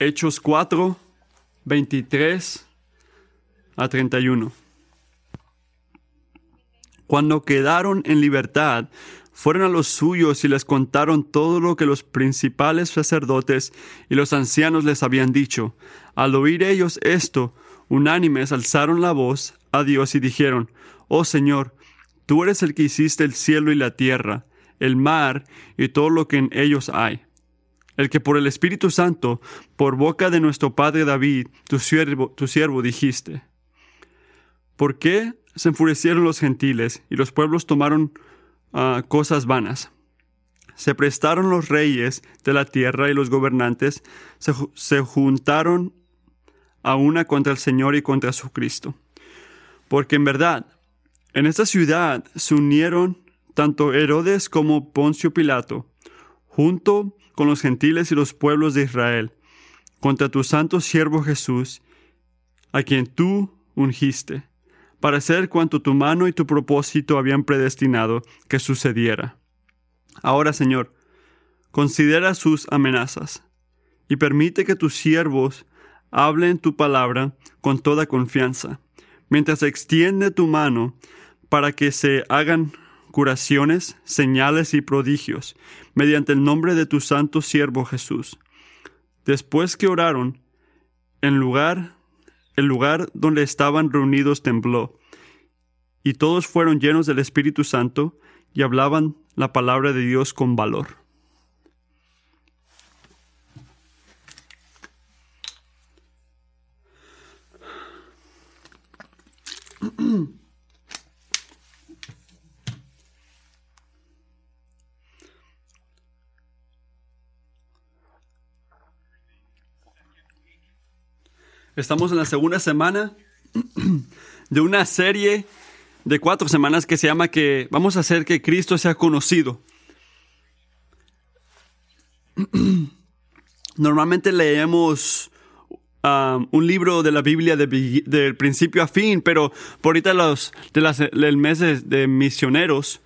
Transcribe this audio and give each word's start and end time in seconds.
Hechos 0.00 0.38
4, 0.38 0.96
23 1.64 2.66
a 3.74 3.88
31. 3.88 4.52
Cuando 7.08 7.42
quedaron 7.42 8.04
en 8.06 8.20
libertad, 8.20 8.90
fueron 9.32 9.62
a 9.62 9.68
los 9.68 9.88
suyos 9.88 10.44
y 10.44 10.48
les 10.48 10.64
contaron 10.64 11.24
todo 11.24 11.58
lo 11.58 11.74
que 11.74 11.84
los 11.84 12.04
principales 12.04 12.90
sacerdotes 12.90 13.72
y 14.08 14.14
los 14.14 14.32
ancianos 14.32 14.84
les 14.84 15.02
habían 15.02 15.32
dicho. 15.32 15.74
Al 16.14 16.36
oír 16.36 16.62
ellos 16.62 17.00
esto, 17.02 17.52
unánimes 17.88 18.52
alzaron 18.52 19.00
la 19.00 19.10
voz 19.10 19.54
a 19.72 19.82
Dios 19.82 20.14
y 20.14 20.20
dijeron, 20.20 20.70
Oh 21.08 21.24
Señor, 21.24 21.74
tú 22.24 22.44
eres 22.44 22.62
el 22.62 22.74
que 22.74 22.84
hiciste 22.84 23.24
el 23.24 23.34
cielo 23.34 23.72
y 23.72 23.74
la 23.74 23.96
tierra, 23.96 24.46
el 24.78 24.94
mar 24.94 25.42
y 25.76 25.88
todo 25.88 26.08
lo 26.08 26.28
que 26.28 26.36
en 26.36 26.50
ellos 26.52 26.88
hay. 26.88 27.22
El 27.98 28.10
que 28.10 28.20
por 28.20 28.36
el 28.36 28.46
Espíritu 28.46 28.90
Santo, 28.92 29.40
por 29.76 29.96
boca 29.96 30.30
de 30.30 30.38
nuestro 30.40 30.76
Padre 30.76 31.04
David, 31.04 31.48
tu 31.68 31.80
siervo, 31.80 32.30
tu 32.30 32.46
siervo 32.46 32.80
dijiste. 32.80 33.42
¿Por 34.76 35.00
qué 35.00 35.34
se 35.56 35.70
enfurecieron 35.70 36.22
los 36.22 36.38
gentiles 36.38 37.02
y 37.10 37.16
los 37.16 37.32
pueblos 37.32 37.66
tomaron 37.66 38.12
ah, 38.72 39.02
cosas 39.08 39.46
vanas? 39.46 39.90
Se 40.76 40.94
prestaron 40.94 41.50
los 41.50 41.68
reyes 41.68 42.22
de 42.44 42.52
la 42.52 42.64
tierra 42.64 43.10
y 43.10 43.14
los 43.14 43.30
gobernantes 43.30 44.04
se, 44.38 44.54
se 44.74 45.00
juntaron 45.00 45.92
a 46.84 46.94
una 46.94 47.24
contra 47.24 47.52
el 47.52 47.58
Señor 47.58 47.96
y 47.96 48.02
contra 48.02 48.32
su 48.32 48.50
Cristo. 48.50 48.94
Porque 49.88 50.14
en 50.14 50.24
verdad, 50.24 50.66
en 51.32 51.46
esta 51.46 51.66
ciudad 51.66 52.24
se 52.36 52.54
unieron 52.54 53.18
tanto 53.54 53.92
Herodes 53.92 54.48
como 54.48 54.92
Poncio 54.92 55.34
Pilato, 55.34 55.90
junto 56.46 57.17
con 57.38 57.46
los 57.46 57.60
gentiles 57.60 58.10
y 58.10 58.16
los 58.16 58.34
pueblos 58.34 58.74
de 58.74 58.82
Israel, 58.82 59.30
contra 60.00 60.28
tu 60.28 60.42
santo 60.42 60.80
siervo 60.80 61.22
Jesús, 61.22 61.82
a 62.72 62.82
quien 62.82 63.06
tú 63.06 63.56
ungiste, 63.76 64.42
para 64.98 65.18
hacer 65.18 65.48
cuanto 65.48 65.80
tu 65.80 65.94
mano 65.94 66.26
y 66.26 66.32
tu 66.32 66.48
propósito 66.48 67.16
habían 67.16 67.44
predestinado 67.44 68.22
que 68.48 68.58
sucediera. 68.58 69.38
Ahora, 70.20 70.52
Señor, 70.52 70.92
considera 71.70 72.34
sus 72.34 72.66
amenazas 72.72 73.44
y 74.08 74.16
permite 74.16 74.64
que 74.64 74.74
tus 74.74 74.96
siervos 74.96 75.64
hablen 76.10 76.58
tu 76.58 76.74
palabra 76.74 77.36
con 77.60 77.78
toda 77.78 78.06
confianza, 78.06 78.80
mientras 79.28 79.62
extiende 79.62 80.32
tu 80.32 80.48
mano 80.48 80.96
para 81.48 81.70
que 81.70 81.92
se 81.92 82.24
hagan 82.28 82.72
curaciones, 83.18 83.96
señales 84.04 84.74
y 84.74 84.80
prodigios, 84.80 85.56
mediante 85.96 86.34
el 86.34 86.44
nombre 86.44 86.76
de 86.76 86.86
tu 86.86 87.00
santo 87.00 87.42
siervo 87.42 87.84
Jesús. 87.84 88.38
Después 89.24 89.76
que 89.76 89.88
oraron, 89.88 90.38
en 91.20 91.40
lugar, 91.40 91.96
el 92.54 92.66
lugar 92.66 93.10
donde 93.14 93.42
estaban 93.42 93.90
reunidos 93.90 94.44
tembló, 94.44 95.00
y 96.04 96.12
todos 96.12 96.46
fueron 96.46 96.78
llenos 96.78 97.06
del 97.06 97.18
Espíritu 97.18 97.64
Santo 97.64 98.16
y 98.54 98.62
hablaban 98.62 99.16
la 99.34 99.52
palabra 99.52 99.92
de 99.92 100.02
Dios 100.02 100.32
con 100.32 100.54
valor. 100.54 100.86
Estamos 121.78 122.10
en 122.10 122.18
la 122.18 122.24
segunda 122.24 122.58
semana 122.58 123.12
de 124.50 124.60
una 124.60 124.84
serie 124.84 125.44
de 126.04 126.18
cuatro 126.18 126.48
semanas 126.48 126.86
que 126.86 126.96
se 126.96 127.06
llama 127.06 127.28
que 127.28 127.68
vamos 127.70 127.96
a 127.96 128.00
hacer 128.00 128.24
que 128.24 128.42
Cristo 128.42 128.76
sea 128.78 128.96
conocido. 128.96 129.60
Normalmente 133.76 134.32
leemos 134.32 135.30
um, 136.02 136.48
un 136.50 136.66
libro 136.66 137.04
de 137.04 137.12
la 137.12 137.22
Biblia 137.22 137.56
del 137.56 138.36
principio 138.36 138.82
a 138.82 138.88
fin, 138.88 139.22
pero 139.22 139.52
por 139.80 139.90
ahorita 139.90 140.14
los, 140.14 140.52
de 140.74 140.80
las, 140.80 140.98
del 140.98 141.36
mes 141.36 141.60
de, 141.60 141.78
de 141.78 142.08
misioneros 142.08 143.00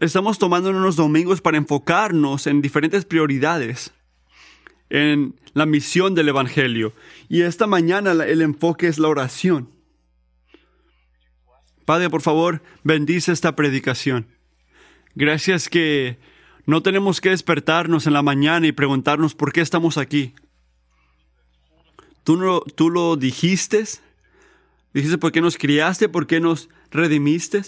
estamos 0.00 0.38
tomando 0.38 0.70
unos 0.70 0.94
domingos 0.94 1.40
para 1.40 1.56
enfocarnos 1.56 2.46
en 2.46 2.62
diferentes 2.62 3.04
prioridades 3.04 3.95
en 4.90 5.34
la 5.54 5.66
misión 5.66 6.14
del 6.14 6.28
Evangelio. 6.28 6.92
Y 7.28 7.42
esta 7.42 7.66
mañana 7.66 8.12
el 8.12 8.42
enfoque 8.42 8.88
es 8.88 8.98
la 8.98 9.08
oración. 9.08 9.68
Padre, 11.84 12.10
por 12.10 12.22
favor, 12.22 12.62
bendice 12.82 13.32
esta 13.32 13.54
predicación. 13.54 14.26
Gracias 15.14 15.68
que 15.68 16.18
no 16.66 16.82
tenemos 16.82 17.20
que 17.20 17.30
despertarnos 17.30 18.06
en 18.06 18.12
la 18.12 18.22
mañana 18.22 18.66
y 18.66 18.72
preguntarnos 18.72 19.34
por 19.34 19.52
qué 19.52 19.60
estamos 19.60 19.98
aquí. 19.98 20.34
Tú, 22.24 22.36
no, 22.36 22.60
tú 22.60 22.90
lo 22.90 23.16
dijiste, 23.16 23.84
dijiste 24.92 25.16
por 25.16 25.30
qué 25.30 25.40
nos 25.40 25.56
criaste, 25.56 26.08
por 26.08 26.26
qué 26.26 26.40
nos 26.40 26.68
redimiste, 26.90 27.62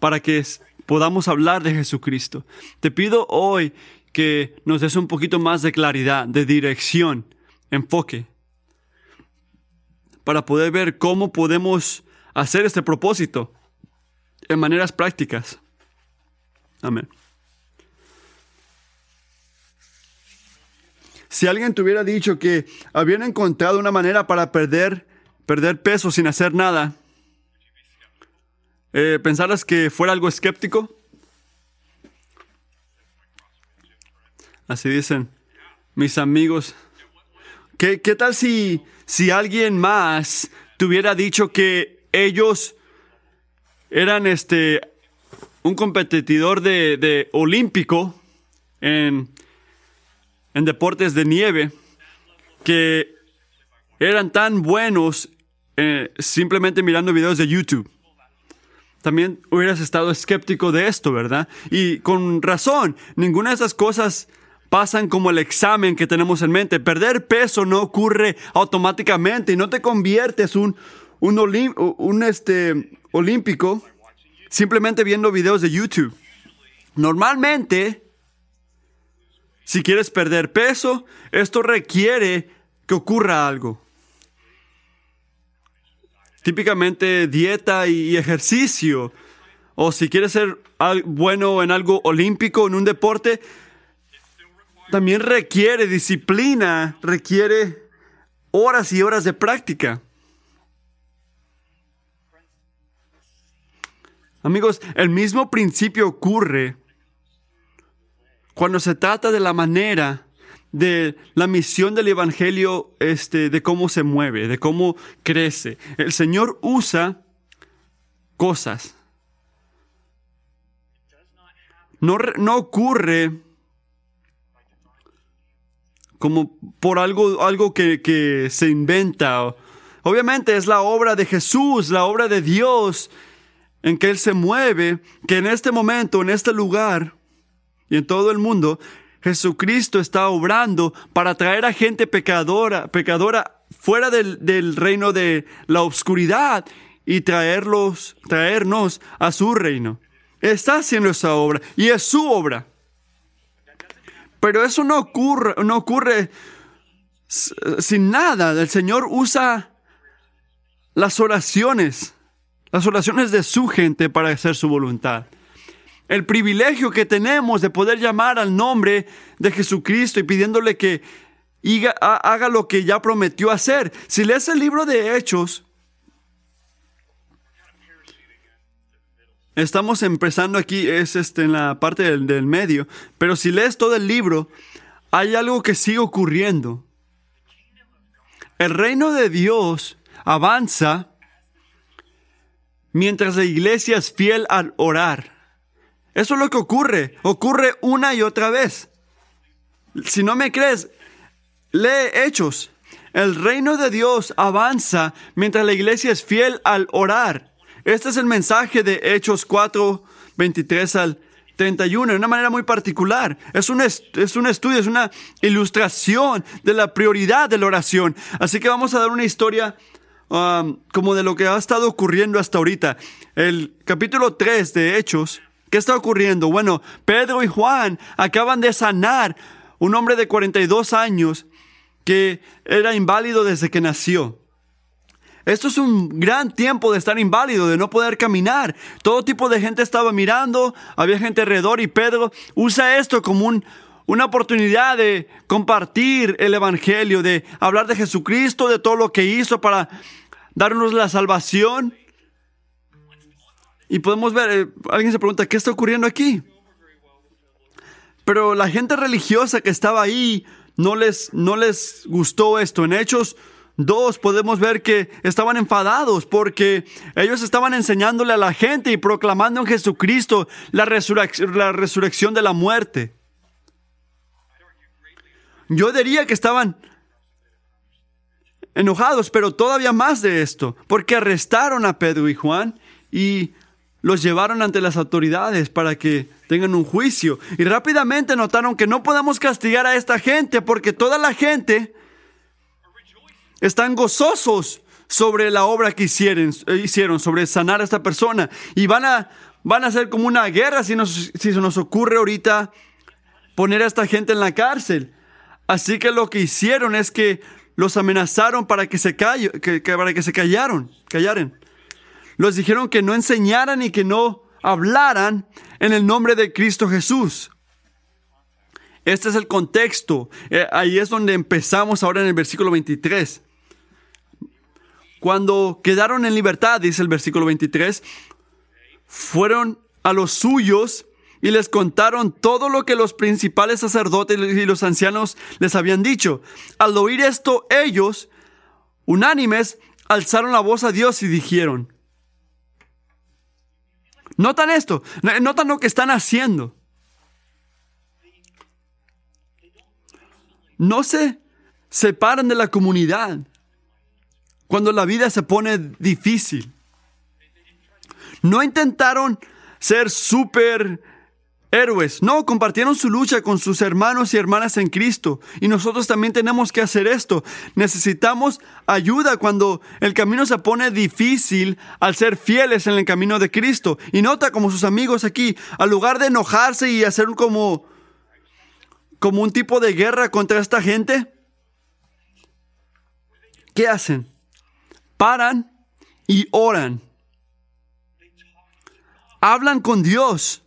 para 0.00 0.20
que 0.20 0.42
podamos 0.86 1.28
hablar 1.28 1.62
de 1.62 1.74
Jesucristo. 1.74 2.46
Te 2.80 2.90
pido 2.90 3.26
hoy 3.28 3.74
que 4.18 4.60
nos 4.64 4.80
des 4.80 4.96
un 4.96 5.06
poquito 5.06 5.38
más 5.38 5.62
de 5.62 5.70
claridad, 5.70 6.26
de 6.26 6.44
dirección, 6.44 7.32
enfoque, 7.70 8.26
para 10.24 10.44
poder 10.44 10.72
ver 10.72 10.98
cómo 10.98 11.32
podemos 11.32 12.02
hacer 12.34 12.66
este 12.66 12.82
propósito 12.82 13.54
en 14.48 14.58
maneras 14.58 14.90
prácticas. 14.90 15.60
Amén. 16.82 17.08
Si 21.28 21.46
alguien 21.46 21.72
te 21.72 21.82
hubiera 21.82 22.02
dicho 22.02 22.40
que 22.40 22.66
habían 22.92 23.22
encontrado 23.22 23.78
una 23.78 23.92
manera 23.92 24.26
para 24.26 24.50
perder, 24.50 25.06
perder 25.46 25.80
peso 25.80 26.10
sin 26.10 26.26
hacer 26.26 26.52
nada, 26.54 26.96
eh, 28.92 29.20
¿pensaras 29.22 29.64
que 29.64 29.90
fuera 29.90 30.12
algo 30.12 30.26
escéptico? 30.26 30.97
Así 34.68 34.90
dicen 34.90 35.30
mis 35.94 36.18
amigos. 36.18 36.74
¿Qué, 37.78 37.96
tal 37.96 38.34
si, 38.34 38.82
si 39.06 39.30
alguien 39.30 39.78
más 39.78 40.50
te 40.76 40.84
hubiera 40.84 41.14
dicho 41.14 41.48
que 41.48 42.00
ellos 42.12 42.74
eran 43.90 44.26
este 44.26 44.80
un 45.62 45.74
competidor 45.74 46.60
de, 46.60 47.28
olímpico 47.32 48.14
en, 48.80 49.28
en 50.54 50.64
deportes 50.64 51.14
de 51.14 51.24
nieve 51.24 51.72
que 52.62 53.14
eran 53.98 54.30
tan 54.30 54.62
buenos 54.62 55.30
eh, 55.76 56.12
simplemente 56.18 56.82
mirando 56.82 57.12
videos 57.12 57.38
de 57.38 57.48
YouTube. 57.48 57.90
También 59.02 59.40
hubieras 59.50 59.80
estado 59.80 60.10
escéptico 60.10 60.72
de 60.72 60.88
esto, 60.88 61.12
¿verdad? 61.12 61.48
Y 61.70 62.00
con 62.00 62.42
razón, 62.42 62.96
ninguna 63.16 63.50
de 63.50 63.54
esas 63.54 63.74
cosas 63.74 64.28
pasan 64.68 65.08
como 65.08 65.30
el 65.30 65.38
examen 65.38 65.96
que 65.96 66.06
tenemos 66.06 66.42
en 66.42 66.50
mente. 66.50 66.80
Perder 66.80 67.26
peso 67.26 67.64
no 67.64 67.80
ocurre 67.80 68.36
automáticamente 68.54 69.52
y 69.52 69.56
no 69.56 69.70
te 69.70 69.80
conviertes 69.80 70.56
un, 70.56 70.76
un, 71.20 71.38
un 71.98 72.22
este, 72.22 72.98
olímpico 73.12 73.82
simplemente 74.50 75.04
viendo 75.04 75.32
videos 75.32 75.60
de 75.60 75.70
YouTube. 75.70 76.14
Normalmente, 76.94 78.02
si 79.64 79.82
quieres 79.82 80.10
perder 80.10 80.52
peso, 80.52 81.04
esto 81.30 81.62
requiere 81.62 82.50
que 82.86 82.94
ocurra 82.94 83.46
algo. 83.46 83.80
Típicamente 86.42 87.26
dieta 87.28 87.86
y 87.86 88.16
ejercicio. 88.16 89.12
O 89.74 89.92
si 89.92 90.08
quieres 90.08 90.32
ser 90.32 90.58
bueno 91.04 91.62
en 91.62 91.70
algo 91.70 92.00
olímpico, 92.04 92.66
en 92.66 92.74
un 92.74 92.84
deporte, 92.84 93.40
también 94.90 95.20
requiere 95.20 95.86
disciplina, 95.86 96.98
requiere 97.02 97.88
horas 98.50 98.92
y 98.92 99.02
horas 99.02 99.24
de 99.24 99.32
práctica. 99.32 100.02
Amigos, 104.42 104.80
el 104.94 105.10
mismo 105.10 105.50
principio 105.50 106.08
ocurre 106.08 106.76
cuando 108.54 108.80
se 108.80 108.94
trata 108.94 109.30
de 109.30 109.40
la 109.40 109.52
manera 109.52 110.26
de 110.72 111.16
la 111.34 111.46
misión 111.46 111.94
del 111.94 112.08
evangelio 112.08 112.94
este 113.00 113.50
de 113.50 113.62
cómo 113.62 113.88
se 113.88 114.02
mueve, 114.02 114.48
de 114.48 114.58
cómo 114.58 114.96
crece. 115.22 115.78
El 115.96 116.12
Señor 116.12 116.58
usa 116.62 117.22
cosas. 118.36 118.94
No, 122.00 122.18
no 122.36 122.56
ocurre 122.56 123.42
como 126.18 126.56
por 126.80 126.98
algo, 126.98 127.42
algo 127.42 127.74
que, 127.74 128.02
que 128.02 128.48
se 128.50 128.68
inventa. 128.68 129.54
Obviamente 130.02 130.56
es 130.56 130.66
la 130.66 130.80
obra 130.80 131.16
de 131.16 131.26
Jesús, 131.26 131.90
la 131.90 132.04
obra 132.04 132.28
de 132.28 132.42
Dios 132.42 133.10
en 133.82 133.98
que 133.98 134.10
Él 134.10 134.18
se 134.18 134.32
mueve, 134.32 134.98
que 135.26 135.38
en 135.38 135.46
este 135.46 135.72
momento, 135.72 136.22
en 136.22 136.30
este 136.30 136.52
lugar 136.52 137.14
y 137.88 137.96
en 137.96 138.06
todo 138.06 138.30
el 138.30 138.38
mundo, 138.38 138.78
Jesucristo 139.22 140.00
está 140.00 140.28
obrando 140.28 140.92
para 141.12 141.34
traer 141.34 141.64
a 141.64 141.72
gente 141.72 142.06
pecadora, 142.06 142.88
pecadora 142.88 143.62
fuera 143.78 144.10
del, 144.10 144.44
del 144.44 144.76
reino 144.76 145.12
de 145.12 145.46
la 145.66 145.82
oscuridad 145.82 146.64
y 147.04 147.22
traerlos, 147.22 148.16
traernos 148.28 149.00
a 149.18 149.32
su 149.32 149.54
reino. 149.54 150.00
Está 150.40 150.76
haciendo 150.76 151.10
esa 151.10 151.34
obra 151.34 151.60
y 151.76 151.88
es 151.88 152.02
su 152.02 152.30
obra. 152.30 152.66
Pero 154.40 154.64
eso 154.64 154.84
no 154.84 154.98
ocurre, 154.98 155.54
no 155.64 155.76
ocurre 155.76 156.30
sin 157.28 158.10
nada. 158.10 158.52
El 158.52 158.68
Señor 158.68 159.06
usa 159.08 159.70
las 160.94 161.20
oraciones, 161.20 162.14
las 162.70 162.86
oraciones 162.86 163.30
de 163.30 163.42
su 163.42 163.68
gente 163.68 164.08
para 164.08 164.30
hacer 164.30 164.54
su 164.54 164.68
voluntad. 164.68 165.26
El 166.08 166.24
privilegio 166.24 166.90
que 166.90 167.04
tenemos 167.04 167.60
de 167.60 167.70
poder 167.70 167.98
llamar 167.98 168.38
al 168.38 168.56
nombre 168.56 169.06
de 169.38 169.50
Jesucristo 169.50 170.20
y 170.20 170.22
pidiéndole 170.22 170.76
que 170.76 171.02
haga 172.00 172.48
lo 172.48 172.66
que 172.66 172.84
ya 172.84 173.02
prometió 173.02 173.50
hacer. 173.50 173.92
Si 174.06 174.24
lees 174.24 174.48
el 174.48 174.58
libro 174.58 174.86
de 174.86 175.16
Hechos, 175.16 175.67
estamos 179.62 180.02
empezando 180.02 180.58
aquí, 180.58 180.88
es 180.88 181.16
este, 181.16 181.42
en 181.42 181.52
la 181.52 181.80
parte 181.80 182.02
del, 182.02 182.26
del 182.26 182.46
medio, 182.46 182.86
pero 183.18 183.36
si 183.36 183.50
lees 183.50 183.78
todo 183.78 183.96
el 183.96 184.06
libro, 184.06 184.48
hay 185.10 185.34
algo 185.34 185.62
que 185.62 185.74
sigue 185.74 185.98
ocurriendo. 185.98 186.84
El 188.58 188.74
reino 188.74 189.12
de 189.12 189.30
Dios 189.30 189.98
avanza 190.24 191.08
mientras 192.92 193.36
la 193.36 193.44
iglesia 193.44 193.98
es 193.98 194.12
fiel 194.12 194.46
al 194.48 194.74
orar. 194.76 195.38
Eso 196.14 196.34
es 196.34 196.40
lo 196.40 196.50
que 196.50 196.56
ocurre. 196.56 197.16
Ocurre 197.22 197.74
una 197.80 198.14
y 198.14 198.22
otra 198.22 198.50
vez. 198.50 198.90
Si 200.04 200.22
no 200.22 200.34
me 200.34 200.50
crees, 200.50 200.90
lee 201.70 202.10
Hechos. 202.12 202.70
El 203.12 203.36
reino 203.36 203.76
de 203.76 203.90
Dios 203.90 204.34
avanza 204.36 205.14
mientras 205.34 205.64
la 205.64 205.72
iglesia 205.72 206.10
es 206.10 206.24
fiel 206.24 206.60
al 206.64 206.88
orar. 206.92 207.47
Este 207.88 208.10
es 208.10 208.18
el 208.18 208.26
mensaje 208.26 208.82
de 208.82 209.00
Hechos 209.02 209.46
4, 209.46 210.04
23 210.36 210.96
al 210.96 211.18
31, 211.56 212.12
de 212.12 212.18
una 212.18 212.28
manera 212.28 212.50
muy 212.50 212.62
particular. 212.62 213.38
Es 213.54 213.70
un, 213.70 213.80
es 213.80 214.36
un 214.36 214.46
estudio, 214.46 214.78
es 214.78 214.86
una 214.86 215.10
ilustración 215.40 216.44
de 216.64 216.74
la 216.74 216.92
prioridad 216.92 217.48
de 217.48 217.56
la 217.56 217.64
oración. 217.64 218.14
Así 218.40 218.60
que 218.60 218.68
vamos 218.68 218.92
a 218.92 218.98
dar 218.98 219.08
una 219.08 219.24
historia 219.24 219.74
um, 220.28 220.76
como 220.92 221.14
de 221.14 221.22
lo 221.22 221.34
que 221.34 221.46
ha 221.46 221.56
estado 221.56 221.88
ocurriendo 221.88 222.38
hasta 222.38 222.58
ahorita. 222.58 222.98
El 223.34 223.72
capítulo 223.86 224.34
3 224.34 224.74
de 224.74 224.98
Hechos 224.98 225.40
¿Qué 225.70 225.78
está 225.78 225.96
ocurriendo? 225.96 226.50
Bueno, 226.50 226.82
Pedro 227.06 227.42
y 227.42 227.46
Juan 227.46 227.98
acaban 228.18 228.60
de 228.60 228.74
sanar 228.74 229.34
un 229.78 229.94
hombre 229.94 230.14
de 230.14 230.28
42 230.28 230.92
años 230.92 231.46
que 232.04 232.42
era 232.66 232.94
inválido 232.94 233.44
desde 233.44 233.70
que 233.70 233.80
nació. 233.80 234.38
Esto 235.48 235.68
es 235.68 235.78
un 235.78 236.20
gran 236.20 236.54
tiempo 236.54 236.92
de 236.92 236.98
estar 236.98 237.18
inválido, 237.18 237.68
de 237.68 237.78
no 237.78 237.88
poder 237.88 238.18
caminar. 238.18 238.76
Todo 239.02 239.24
tipo 239.24 239.48
de 239.48 239.62
gente 239.62 239.80
estaba 239.80 240.12
mirando, 240.12 240.74
había 240.94 241.18
gente 241.18 241.40
alrededor 241.40 241.80
y 241.80 241.86
Pedro 241.86 242.30
usa 242.54 242.98
esto 242.98 243.22
como 243.22 243.62
una 244.04 244.24
oportunidad 244.26 244.98
de 244.98 245.26
compartir 245.46 246.36
el 246.38 246.52
Evangelio, 246.52 247.22
de 247.22 247.46
hablar 247.60 247.86
de 247.86 247.96
Jesucristo, 247.96 248.68
de 248.68 248.78
todo 248.78 248.94
lo 248.94 249.10
que 249.10 249.24
hizo 249.24 249.58
para 249.58 249.88
darnos 250.54 250.92
la 250.92 251.08
salvación. 251.08 251.94
Y 253.88 254.00
podemos 254.00 254.34
ver, 254.34 254.50
eh, 254.50 254.68
alguien 254.90 255.12
se 255.12 255.18
pregunta, 255.18 255.46
¿qué 255.46 255.56
está 255.56 255.70
ocurriendo 255.70 256.06
aquí? 256.06 256.42
Pero 258.26 258.54
la 258.54 258.68
gente 258.68 258.96
religiosa 258.96 259.62
que 259.62 259.70
estaba 259.70 260.02
ahí 260.02 260.44
no 260.76 260.94
les, 260.94 261.32
no 261.32 261.56
les 261.56 262.02
gustó 262.04 262.58
esto. 262.58 262.84
En 262.84 262.92
Hechos 262.92 263.34
2 263.78 264.18
podemos 264.18 264.58
ver 264.58 264.82
que 264.82 265.08
estaban 265.22 265.56
enfadados 265.56 266.26
porque 266.26 266.84
ellos 267.14 267.42
estaban 267.42 267.74
enseñándole 267.74 268.32
a 268.32 268.36
la 268.36 268.52
gente 268.52 268.90
y 268.90 268.96
proclamando 268.96 269.60
en 269.60 269.66
Jesucristo 269.66 270.48
la, 270.72 270.84
la 271.54 271.72
resurrección 271.72 272.34
de 272.34 272.42
la 272.42 272.52
muerte. 272.52 273.14
Yo 275.68 275.92
diría 275.92 276.26
que 276.26 276.34
estaban 276.34 276.76
enojados, 278.74 279.30
pero 279.30 279.54
todavía 279.54 279.92
más 279.92 280.22
de 280.22 280.42
esto, 280.42 280.76
porque 280.88 281.14
arrestaron 281.14 281.86
a 281.86 282.00
Pedro 282.00 282.28
y 282.28 282.34
Juan 282.34 282.80
y 283.12 283.52
los 284.02 284.22
llevaron 284.24 284.60
ante 284.60 284.80
las 284.80 284.96
autoridades 284.96 285.70
para 285.70 285.96
que 285.96 286.28
tengan 286.48 286.74
un 286.74 286.84
juicio. 286.84 287.38
Y 287.58 287.64
rápidamente 287.64 288.34
notaron 288.34 288.74
que 288.74 288.88
no 288.88 289.04
podemos 289.04 289.38
castigar 289.38 289.86
a 289.86 289.94
esta 289.94 290.18
gente 290.18 290.62
porque 290.62 290.92
toda 290.92 291.16
la 291.16 291.32
gente 291.32 291.94
están 293.60 293.94
gozosos 293.94 294.82
sobre 295.08 295.50
la 295.50 295.64
obra 295.64 295.92
que 295.92 296.04
hicieron, 296.04 296.52
hicieron 296.82 297.20
sobre 297.20 297.46
sanar 297.46 297.80
a 297.80 297.84
esta 297.84 298.02
persona. 298.02 298.50
Y 298.74 298.86
van 298.86 299.04
a, 299.04 299.30
van 299.62 299.84
a 299.84 299.90
ser 299.90 300.08
como 300.08 300.26
una 300.26 300.44
guerra 300.46 300.82
si, 300.84 300.94
si 301.06 301.52
se 301.52 301.60
nos 301.60 301.76
ocurre 301.76 302.18
ahorita 302.18 302.70
poner 303.54 303.82
a 303.82 303.86
esta 303.86 304.06
gente 304.06 304.32
en 304.32 304.40
la 304.40 304.54
cárcel. 304.54 305.14
Así 305.66 305.98
que 305.98 306.10
lo 306.10 306.30
que 306.30 306.40
hicieron 306.40 306.94
es 306.94 307.10
que 307.10 307.40
los 307.76 307.96
amenazaron 307.96 308.66
para 308.66 308.86
que 308.86 308.98
se, 308.98 309.16
callo, 309.16 309.52
que, 309.52 309.80
para 309.80 310.12
que 310.14 310.22
se 310.22 310.32
callaron, 310.32 310.90
callaren 311.08 311.58
los 312.38 312.54
dijeron 312.54 312.88
que 312.88 313.02
no 313.02 313.14
enseñaran 313.14 313.82
y 313.82 313.90
que 313.90 314.04
no 314.04 314.44
hablaran 314.62 315.46
en 315.80 315.92
el 315.92 316.06
nombre 316.06 316.36
de 316.36 316.52
Cristo 316.52 316.88
Jesús. 316.88 317.50
Este 319.04 319.28
es 319.28 319.34
el 319.34 319.48
contexto. 319.48 320.30
Eh, 320.48 320.66
ahí 320.70 320.98
es 320.98 321.08
donde 321.08 321.34
empezamos 321.34 322.02
ahora 322.02 322.22
en 322.22 322.28
el 322.28 322.34
versículo 322.34 322.70
23. 322.70 323.42
Cuando 325.20 325.80
quedaron 325.82 326.24
en 326.24 326.34
libertad, 326.34 326.80
dice 326.80 327.02
el 327.02 327.08
versículo 327.08 327.46
23, 327.46 328.02
fueron 329.06 329.78
a 330.02 330.12
los 330.12 330.32
suyos 330.32 331.06
y 331.40 331.50
les 331.50 331.68
contaron 331.68 332.32
todo 332.32 332.68
lo 332.68 332.84
que 332.84 332.94
los 332.94 333.14
principales 333.14 333.80
sacerdotes 333.80 334.38
y 334.38 334.66
los 334.66 334.82
ancianos 334.82 335.36
les 335.58 335.74
habían 335.74 336.02
dicho. 336.02 336.42
Al 336.78 336.96
oír 336.96 337.20
esto, 337.20 337.66
ellos, 337.70 338.28
unánimes, 339.06 339.78
alzaron 340.08 340.52
la 340.52 340.60
voz 340.60 340.84
a 340.84 340.92
Dios 340.92 341.22
y 341.22 341.28
dijeron, 341.28 341.92
Notan 344.36 344.70
esto, 344.70 345.02
notan 345.40 345.66
lo 345.66 345.78
que 345.80 345.88
están 345.88 346.12
haciendo. 346.12 346.76
No 350.76 351.02
se 351.02 351.40
separan 351.90 352.46
de 352.46 352.54
la 352.54 352.68
comunidad 352.68 353.40
cuando 354.68 354.92
la 354.92 355.04
vida 355.04 355.30
se 355.30 355.42
pone 355.42 355.78
difícil. 355.98 356.72
No 358.42 358.62
intentaron 358.62 359.38
ser 359.80 360.10
súper 360.10 361.00
héroes. 361.70 362.22
No, 362.22 362.46
compartieron 362.46 362.94
su 362.94 363.10
lucha 363.10 363.42
con 363.42 363.58
sus 363.58 363.82
hermanos 363.82 364.32
y 364.32 364.36
hermanas 364.36 364.76
en 364.76 364.88
Cristo. 364.88 365.40
Y 365.60 365.68
nosotros 365.68 366.06
también 366.06 366.32
tenemos 366.32 366.72
que 366.72 366.80
hacer 366.80 367.06
esto. 367.06 367.44
Necesitamos 367.74 368.60
ayuda 368.86 369.36
cuando 369.36 369.80
el 370.00 370.14
camino 370.14 370.46
se 370.46 370.58
pone 370.58 370.90
difícil 370.90 371.78
al 372.00 372.14
ser 372.14 372.36
fieles 372.36 372.86
en 372.86 372.94
el 372.94 373.04
camino 373.04 373.38
de 373.38 373.50
Cristo. 373.50 373.98
Y 374.12 374.22
nota 374.22 374.50
como 374.50 374.70
sus 374.70 374.84
amigos 374.84 375.24
aquí, 375.24 375.56
al 375.78 375.90
lugar 375.90 376.18
de 376.18 376.26
enojarse 376.26 376.90
y 376.90 377.04
hacer 377.04 377.26
como, 377.36 377.84
como 379.18 379.42
un 379.42 379.50
tipo 379.50 379.80
de 379.80 379.92
guerra 379.92 380.30
contra 380.30 380.60
esta 380.60 380.80
gente, 380.80 381.32
¿qué 383.74 383.88
hacen? 383.88 384.37
Paran 385.18 385.70
y 386.26 386.48
oran. 386.50 387.02
Hablan 389.40 389.80
con 389.80 390.02
Dios 390.02 390.62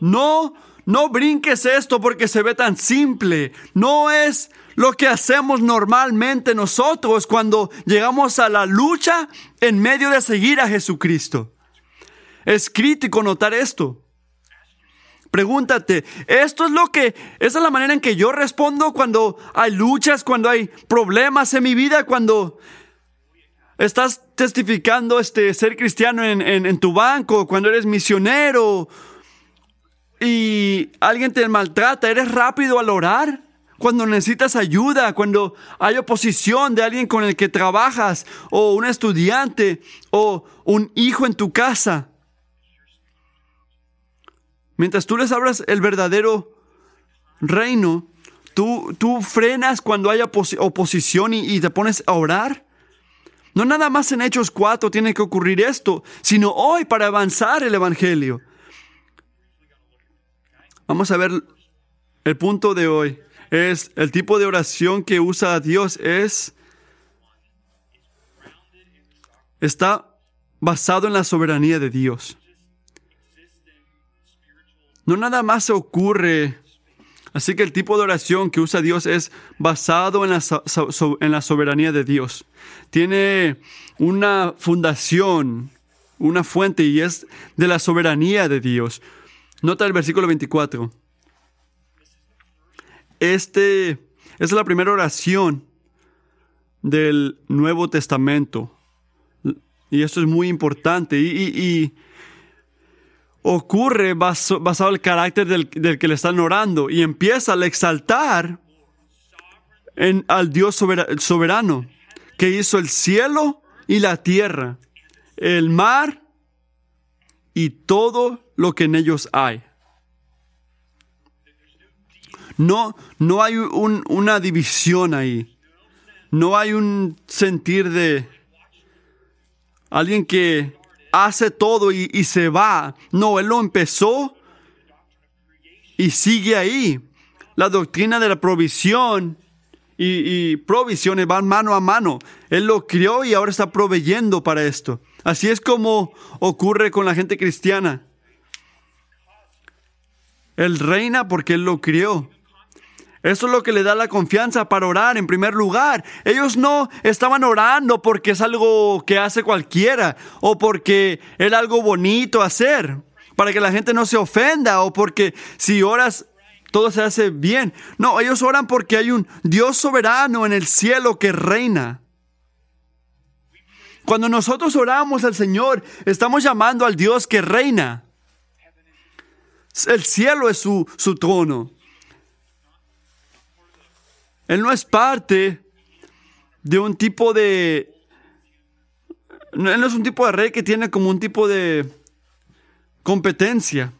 no, 0.00 0.54
no 0.86 1.08
brinques 1.10 1.66
esto 1.66 2.00
porque 2.00 2.26
se 2.26 2.42
ve 2.42 2.54
tan 2.54 2.76
simple. 2.76 3.52
No 3.74 4.10
es 4.10 4.50
lo 4.74 4.92
que 4.92 5.06
hacemos 5.06 5.60
normalmente 5.60 6.54
nosotros 6.54 7.26
cuando 7.26 7.70
llegamos 7.84 8.38
a 8.38 8.48
la 8.48 8.66
lucha 8.66 9.28
en 9.60 9.80
medio 9.80 10.10
de 10.10 10.20
seguir 10.20 10.60
a 10.60 10.68
Jesucristo. 10.68 11.52
Es 12.44 12.70
crítico 12.70 13.22
notar 13.22 13.54
esto. 13.54 14.02
Pregúntate, 15.30 16.04
¿esto 16.26 16.64
es 16.64 16.72
lo 16.72 16.88
que, 16.88 17.14
esa 17.38 17.58
es 17.58 17.62
la 17.62 17.70
manera 17.70 17.94
en 17.94 18.00
que 18.00 18.16
yo 18.16 18.32
respondo 18.32 18.92
cuando 18.92 19.36
hay 19.54 19.70
luchas, 19.70 20.24
cuando 20.24 20.48
hay 20.48 20.66
problemas 20.88 21.54
en 21.54 21.62
mi 21.62 21.76
vida, 21.76 22.04
cuando 22.04 22.58
estás 23.84 24.22
testificando 24.34 25.18
este, 25.18 25.52
ser 25.54 25.76
cristiano 25.76 26.24
en, 26.24 26.40
en 26.42 26.78
tu 26.78 26.92
banco, 26.92 27.46
cuando 27.46 27.68
eres 27.68 27.86
misionero, 27.86 28.88
y 30.20 30.92
alguien 31.00 31.32
te 31.32 31.48
maltrata, 31.48 32.10
¿eres 32.10 32.30
rápido 32.30 32.78
al 32.78 32.90
orar? 32.90 33.40
cuando 33.80 34.04
necesitas 34.04 34.56
ayuda, 34.56 35.14
cuando 35.14 35.54
hay 35.78 35.96
oposición 35.96 36.74
de 36.74 36.82
alguien 36.82 37.06
con 37.06 37.24
el 37.24 37.34
que 37.34 37.48
trabajas, 37.48 38.26
o 38.50 38.74
un 38.74 38.84
estudiante, 38.84 39.80
o 40.10 40.44
un 40.64 40.92
hijo 40.94 41.24
en 41.24 41.32
tu 41.32 41.50
casa. 41.50 42.10
Mientras 44.76 45.06
tú 45.06 45.16
les 45.16 45.32
abras 45.32 45.64
el 45.66 45.80
verdadero 45.80 46.52
reino, 47.40 48.06
tú, 48.52 48.94
tú 48.98 49.22
frenas 49.22 49.80
cuando 49.80 50.10
hay 50.10 50.20
oposición 50.20 51.32
y, 51.32 51.40
y 51.40 51.58
te 51.58 51.70
pones 51.70 52.04
a 52.06 52.12
orar. 52.12 52.66
No 53.54 53.64
nada 53.64 53.90
más 53.90 54.12
en 54.12 54.22
Hechos 54.22 54.50
4 54.50 54.90
tiene 54.90 55.12
que 55.12 55.22
ocurrir 55.22 55.60
esto, 55.60 56.04
sino 56.22 56.50
hoy 56.50 56.84
para 56.84 57.06
avanzar 57.06 57.62
el 57.62 57.74
Evangelio. 57.74 58.40
Vamos 60.86 61.10
a 61.10 61.16
ver 61.16 61.30
el 62.24 62.36
punto 62.36 62.74
de 62.74 62.88
hoy. 62.88 63.18
Es 63.50 63.90
el 63.96 64.12
tipo 64.12 64.38
de 64.38 64.46
oración 64.46 65.02
que 65.02 65.18
usa 65.18 65.58
Dios 65.60 65.96
es 65.96 66.54
está 69.60 70.06
basado 70.60 71.06
en 71.06 71.12
la 71.12 71.24
soberanía 71.24 71.78
de 71.78 71.90
Dios. 71.90 72.38
No 75.04 75.16
nada 75.16 75.42
más 75.42 75.64
se 75.64 75.72
ocurre. 75.72 76.58
Así 77.32 77.54
que 77.54 77.62
el 77.62 77.72
tipo 77.72 77.96
de 77.96 78.02
oración 78.02 78.50
que 78.50 78.60
usa 78.60 78.82
Dios 78.82 79.06
es 79.06 79.30
basado 79.58 80.24
en 80.24 80.30
la, 80.30 81.40
soberanía 81.40 81.92
de 81.92 82.04
Dios. 82.04 82.44
Tiene 82.90 83.56
una 83.98 84.54
fundación, 84.58 85.70
una 86.18 86.42
fuente 86.42 86.82
y 86.82 87.00
es 87.00 87.26
de 87.56 87.68
la 87.68 87.78
soberanía 87.78 88.48
de 88.48 88.60
Dios. 88.60 89.00
Nota 89.62 89.86
el 89.86 89.92
versículo 89.92 90.26
24. 90.26 90.90
Este 93.20 93.98
es 94.38 94.52
la 94.52 94.64
primera 94.64 94.90
oración 94.90 95.64
del 96.82 97.38
Nuevo 97.46 97.90
Testamento. 97.90 98.74
Y 99.90 100.02
esto 100.02 100.20
es 100.20 100.26
muy 100.26 100.48
importante. 100.48 101.18
Y, 101.20 101.94
ocurre 103.42 104.14
basado 104.14 104.88
en 104.88 104.94
el 104.94 105.00
carácter 105.00 105.46
del, 105.46 105.98
que 105.98 106.08
le 106.08 106.14
están 106.14 106.38
orando. 106.38 106.90
Y 106.90 107.02
empieza 107.02 107.54
a 107.54 107.66
exaltar 107.66 108.60
en, 109.96 110.24
al 110.28 110.52
Dios 110.52 110.76
soberano, 111.18 111.86
que 112.38 112.50
hizo 112.50 112.78
el 112.78 112.88
cielo 112.88 113.62
y 113.86 113.98
la 114.00 114.18
tierra, 114.18 114.78
el 115.36 115.70
mar 115.70 116.22
y 117.54 117.70
todo 117.70 118.52
lo 118.56 118.72
que 118.74 118.84
en 118.84 118.94
ellos 118.94 119.28
hay. 119.32 119.62
No, 122.56 122.94
no 123.18 123.42
hay 123.42 123.56
una 123.56 124.38
división 124.38 125.14
ahí. 125.14 125.56
No 126.30 126.56
hay 126.56 126.74
un 126.74 127.16
sentir 127.26 127.90
de 127.90 128.28
alguien 129.88 130.24
que 130.24 130.79
hace 131.12 131.50
todo 131.50 131.92
y, 131.92 132.24
se 132.24 132.48
va. 132.48 132.94
No, 133.10 133.38
Él 133.38 133.46
lo 133.46 133.60
empezó 133.60 134.36
y 135.96 136.10
sigue 136.10 136.56
ahí. 136.56 137.00
La 137.56 137.68
doctrina 137.68 138.18
de 138.18 138.28
la 138.28 138.40
provisión 138.40 139.36
y, 139.96 140.50
y, 140.52 140.56
provisiones 140.56 141.26
van 141.26 141.46
mano 141.46 141.74
a 141.74 141.80
mano. 141.80 142.18
Él 142.48 142.66
lo 142.66 142.86
crió 142.86 143.24
y 143.24 143.34
ahora 143.34 143.50
está 143.50 143.70
proveyendo 143.70 144.42
para 144.42 144.64
esto. 144.64 145.00
Así 145.24 145.48
es 145.48 145.60
como 145.60 146.12
ocurre 146.38 146.90
con 146.90 147.04
la 147.04 147.14
gente 147.14 147.36
cristiana. 147.36 148.06
Él 150.56 150.78
reina 150.78 151.28
porque 151.28 151.54
Él 151.54 151.64
lo 151.64 151.80
crió. 151.80 152.30
Eso 153.22 153.46
es 153.46 153.52
lo 153.52 153.62
que 153.62 153.72
le 153.72 153.82
da 153.82 153.94
la 153.94 154.08
confianza 154.08 154.68
para 154.68 154.86
orar 154.86 155.18
en 155.18 155.26
primer 155.26 155.54
lugar. 155.54 156.04
Ellos 156.24 156.56
no 156.56 156.88
estaban 157.02 157.44
orando 157.44 158.00
porque 158.00 158.30
es 158.30 158.40
algo 158.40 159.04
que 159.04 159.18
hace 159.18 159.42
cualquiera 159.42 160.16
o 160.40 160.56
porque 160.56 161.20
es 161.36 161.52
algo 161.52 161.82
bonito 161.82 162.40
hacer, 162.40 162.96
para 163.36 163.52
que 163.52 163.60
la 163.60 163.72
gente 163.72 163.92
no 163.92 164.06
se 164.06 164.16
ofenda 164.16 164.80
o 164.80 164.92
porque 164.92 165.34
si 165.58 165.82
oras 165.82 166.26
todo 166.70 166.90
se 166.90 167.02
hace 167.02 167.30
bien. 167.30 167.74
No, 167.98 168.20
ellos 168.20 168.42
oran 168.42 168.66
porque 168.66 168.96
hay 168.96 169.10
un 169.10 169.26
Dios 169.42 169.76
soberano 169.76 170.46
en 170.46 170.52
el 170.52 170.66
cielo 170.66 171.18
que 171.18 171.32
reina. 171.32 172.00
Cuando 174.06 174.28
nosotros 174.28 174.74
oramos 174.76 175.24
al 175.24 175.34
Señor, 175.34 175.84
estamos 176.06 176.42
llamando 176.42 176.86
al 176.86 176.96
Dios 176.96 177.26
que 177.26 177.42
reina. 177.42 178.04
El 179.86 180.04
cielo 180.04 180.48
es 180.48 180.58
su, 180.58 180.88
su 180.96 181.16
trono. 181.16 181.70
Él 184.50 184.62
no 184.62 184.72
es 184.72 184.84
parte 184.84 185.60
de 186.64 186.80
un 186.80 186.96
tipo 186.96 187.32
de... 187.32 187.94
Él 189.52 189.80
no 189.80 189.86
es 189.86 189.94
un 189.94 190.02
tipo 190.02 190.26
de 190.26 190.32
rey 190.32 190.50
que 190.50 190.64
tiene 190.64 190.90
como 190.90 191.08
un 191.08 191.20
tipo 191.20 191.46
de 191.46 191.88
competencia. 193.04 193.92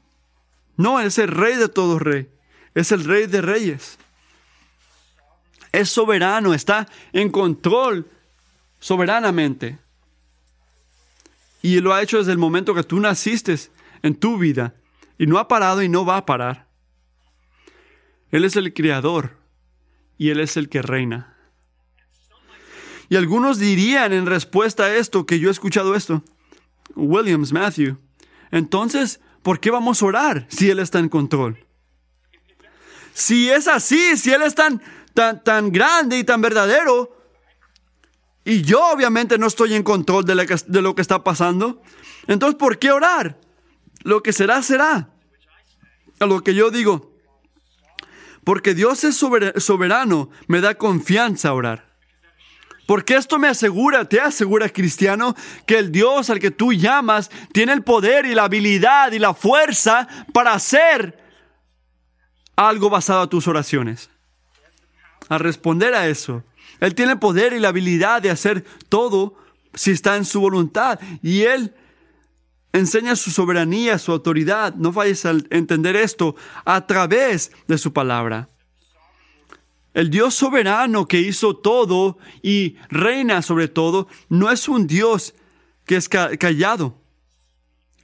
No, 0.77 0.99
Él 0.99 1.07
es 1.07 1.19
el 1.19 1.29
rey 1.29 1.55
de 1.55 1.69
todo 1.69 2.01
rey. 2.01 2.29
Es 2.75 2.91
el 2.91 3.05
rey 3.05 3.29
de 3.29 3.43
reyes. 3.43 3.97
Es 5.71 5.89
soberano, 5.89 6.53
está 6.53 6.89
en 7.13 7.31
control 7.31 8.11
soberanamente. 8.81 9.79
Y 11.63 11.79
lo 11.79 11.95
ha 11.95 12.03
hecho 12.03 12.19
desde 12.19 12.33
el 12.33 12.39
momento 12.39 12.75
que 12.75 12.83
tú 12.83 12.99
naciste 12.99 13.57
en 14.03 14.17
tu 14.17 14.37
vida. 14.37 14.75
Y 15.17 15.29
no 15.29 15.39
ha 15.39 15.47
parado 15.47 15.81
y 15.81 15.89
no 15.89 16.05
va 16.05 16.17
a 16.17 16.27
parar. 16.27 16.67
Él 18.33 18.45
es 18.45 18.57
el 18.57 18.75
creador 18.75 19.39
y 20.21 20.29
Él 20.29 20.39
es 20.39 20.59
el 20.59 20.69
que 20.69 20.83
reina. 20.83 21.35
Y 23.09 23.17
algunos 23.17 23.59
dirían 23.59 24.13
en 24.13 24.27
respuesta 24.27 24.85
a 24.85 24.95
esto, 24.95 25.25
que 25.25 25.39
yo 25.39 25.49
he 25.49 25.51
escuchado 25.51 25.95
esto, 25.95 26.23
Williams, 26.95 27.55
Matthew, 27.55 27.97
entonces, 28.51 29.21
¿por 29.43 29.61
qué 29.61 29.71
vamos 29.71 30.03
a 30.03 30.05
orar 30.05 30.47
si 30.51 30.69
Él 30.69 30.79
está 30.79 30.99
en 30.99 31.09
control? 31.09 31.65
Si 33.15 33.49
es 33.49 33.67
así, 33.67 34.19
si 34.19 34.31
Él 34.31 34.43
es 34.43 34.55
tan, 34.55 34.83
tan, 35.15 35.43
tan 35.43 35.73
grande 35.73 36.19
y 36.19 36.25
tan 36.25 36.43
verdadero, 36.43 37.17
y 38.45 38.61
yo 38.61 38.93
obviamente 38.93 39.39
no 39.39 39.47
estoy 39.47 39.73
en 39.73 39.83
control 39.83 40.27
de, 40.27 40.59
de 40.67 40.83
lo 40.83 40.95
que 40.95 41.01
está 41.01 41.25
pasando, 41.25 41.81
entonces, 42.27 42.59
¿por 42.59 42.79
qué 42.79 42.91
orar? 42.91 43.41
Lo 44.03 44.23
que 44.23 44.35
será, 44.35 44.63
será. 44.63 45.15
A 46.19 46.27
lo 46.27 46.45
que 46.45 46.55
yo 46.55 46.71
digo, 46.71 47.10
porque 48.45 48.75
Dios 48.75 49.05
es 49.05 49.17
soberano, 49.17 50.31
me 50.47 50.61
da 50.61 50.75
confianza 50.75 51.53
orar. 51.53 51.91
Porque 52.87 53.15
esto 53.15 53.39
me 53.39 53.47
asegura, 53.47 54.09
te 54.09 54.21
asegura 54.21 54.69
cristiano, 54.69 55.37
que 55.65 55.79
el 55.79 55.93
Dios 55.93 56.29
al 56.29 56.41
que 56.41 56.51
tú 56.51 56.73
llamas 56.73 57.31
tiene 57.53 57.73
el 57.73 57.85
poder 57.85 58.27
y 58.27 58.35
la 58.35 58.45
habilidad 58.45 59.13
y 59.13 59.21
la 59.21 59.33
fuerza 59.33 60.09
para 60.33 60.55
hacer 60.55 61.17
algo 62.57 62.91
basado 62.91 63.21
a 63.21 63.29
tus 63.29 63.47
oraciones. 63.47 64.11
A 65.29 65.39
responder 65.39 65.95
a 65.95 66.09
eso. 66.09 66.43
Él 66.81 66.97
tiene 66.97 67.13
el 67.13 67.19
poder 67.21 67.53
y 67.53 67.61
la 67.61 67.69
habilidad 67.69 68.23
de 68.23 68.31
hacer 68.31 68.65
todo 68.89 69.37
si 69.75 69.93
está 69.93 70.17
en 70.17 70.25
su 70.25 70.41
voluntad. 70.41 70.99
Y 71.23 71.43
Él 71.43 71.75
enseña 72.73 73.17
su 73.17 73.31
soberanía, 73.31 73.99
su 73.99 74.13
autoridad. 74.13 74.75
No 74.75 74.93
vayas 74.93 75.25
a 75.27 75.31
entender 75.51 75.97
esto 75.97 76.37
a 76.65 76.87
través 76.87 77.53
de 77.67 77.79
su 77.79 77.93
palabra. 77.93 78.49
El 79.93 80.11
Dios 80.11 80.35
soberano 80.35 81.07
que 81.07 81.21
hizo 81.21 81.57
todo 81.57 82.19
y 82.43 82.77
reina 82.89 83.43
sobre 83.43 83.69
todo, 83.69 84.07
no 84.29 84.51
es 84.51 84.69
un 84.69 84.87
Dios 84.87 85.35
que 85.85 85.97
es 85.97 86.09
callado. 86.09 86.97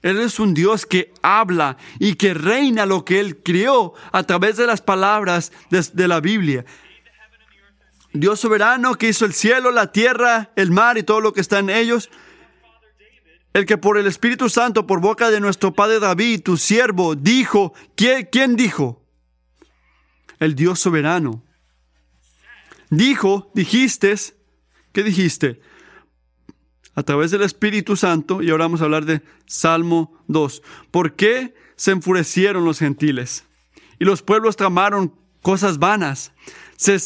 Él 0.03 0.21
es 0.21 0.39
un 0.41 0.53
Dios 0.53 0.85
que 0.85 1.13
habla 1.23 1.77
y 1.99 2.15
que 2.15 2.35
reina 2.35 2.87
lo 2.87 3.05
que 3.05 3.21
Él 3.21 3.43
creó 3.43 3.95
a 4.13 4.25
través 4.25 4.57
de 4.57 4.67
las 4.67 4.83
palabras 4.83 5.53
de, 5.71 5.85
de 5.93 6.09
la 6.09 6.21
Biblia. 6.21 6.65
Dios 8.13 8.41
soberano 8.41 8.95
que 8.95 9.09
hizo 9.09 9.25
el 9.25 9.35
cielo, 9.35 9.71
la 9.71 9.93
tierra, 9.93 10.51
el 10.57 10.71
mar 10.71 10.99
y 10.99 11.03
todo 11.03 11.21
lo 11.21 11.33
que 11.33 11.41
está 11.41 11.59
en 11.59 11.71
ellos 11.71 12.11
el 13.57 13.65
que 13.65 13.79
por 13.79 13.97
el 13.97 14.07
Espíritu 14.07 14.51
Santo, 14.51 14.87
por 14.87 15.01
boca 15.01 15.31
de 15.31 15.41
nuestro 15.41 15.73
Padre 15.73 15.99
David, 15.99 16.43
tu 16.43 16.59
siervo, 16.59 17.15
dijo, 17.15 17.73
¿quién, 17.95 18.55
dijo? 18.55 19.03
El 20.39 20.55
Dios 20.55 20.79
soberano. 20.79 21.43
Dijo, 22.91 23.51
dijiste, 23.55 24.15
¿qué 24.93 25.03
dijiste? 25.03 25.63
A 26.95 27.03
través 27.03 27.31
del 27.31 27.41
Espíritu 27.41 27.97
Santo, 27.97 28.43
y 28.43 28.51
ahora 28.51 28.67
vamos 28.67 28.83
a 28.83 28.85
hablar 28.85 29.07
de 29.07 29.23
Salmo 29.47 30.23
2. 30.27 30.63
¿Por 30.91 31.15
qué 31.15 31.55
se 31.77 31.93
enfurecieron 31.93 32.67
los 32.67 32.79
gentiles? 32.79 33.47
Y 33.99 34.05
los 34.05 34.21
pueblos 34.21 34.57
tramaron 34.57 35.15
cosas 35.41 35.79
vanas. 35.79 36.33
Se, 36.77 36.99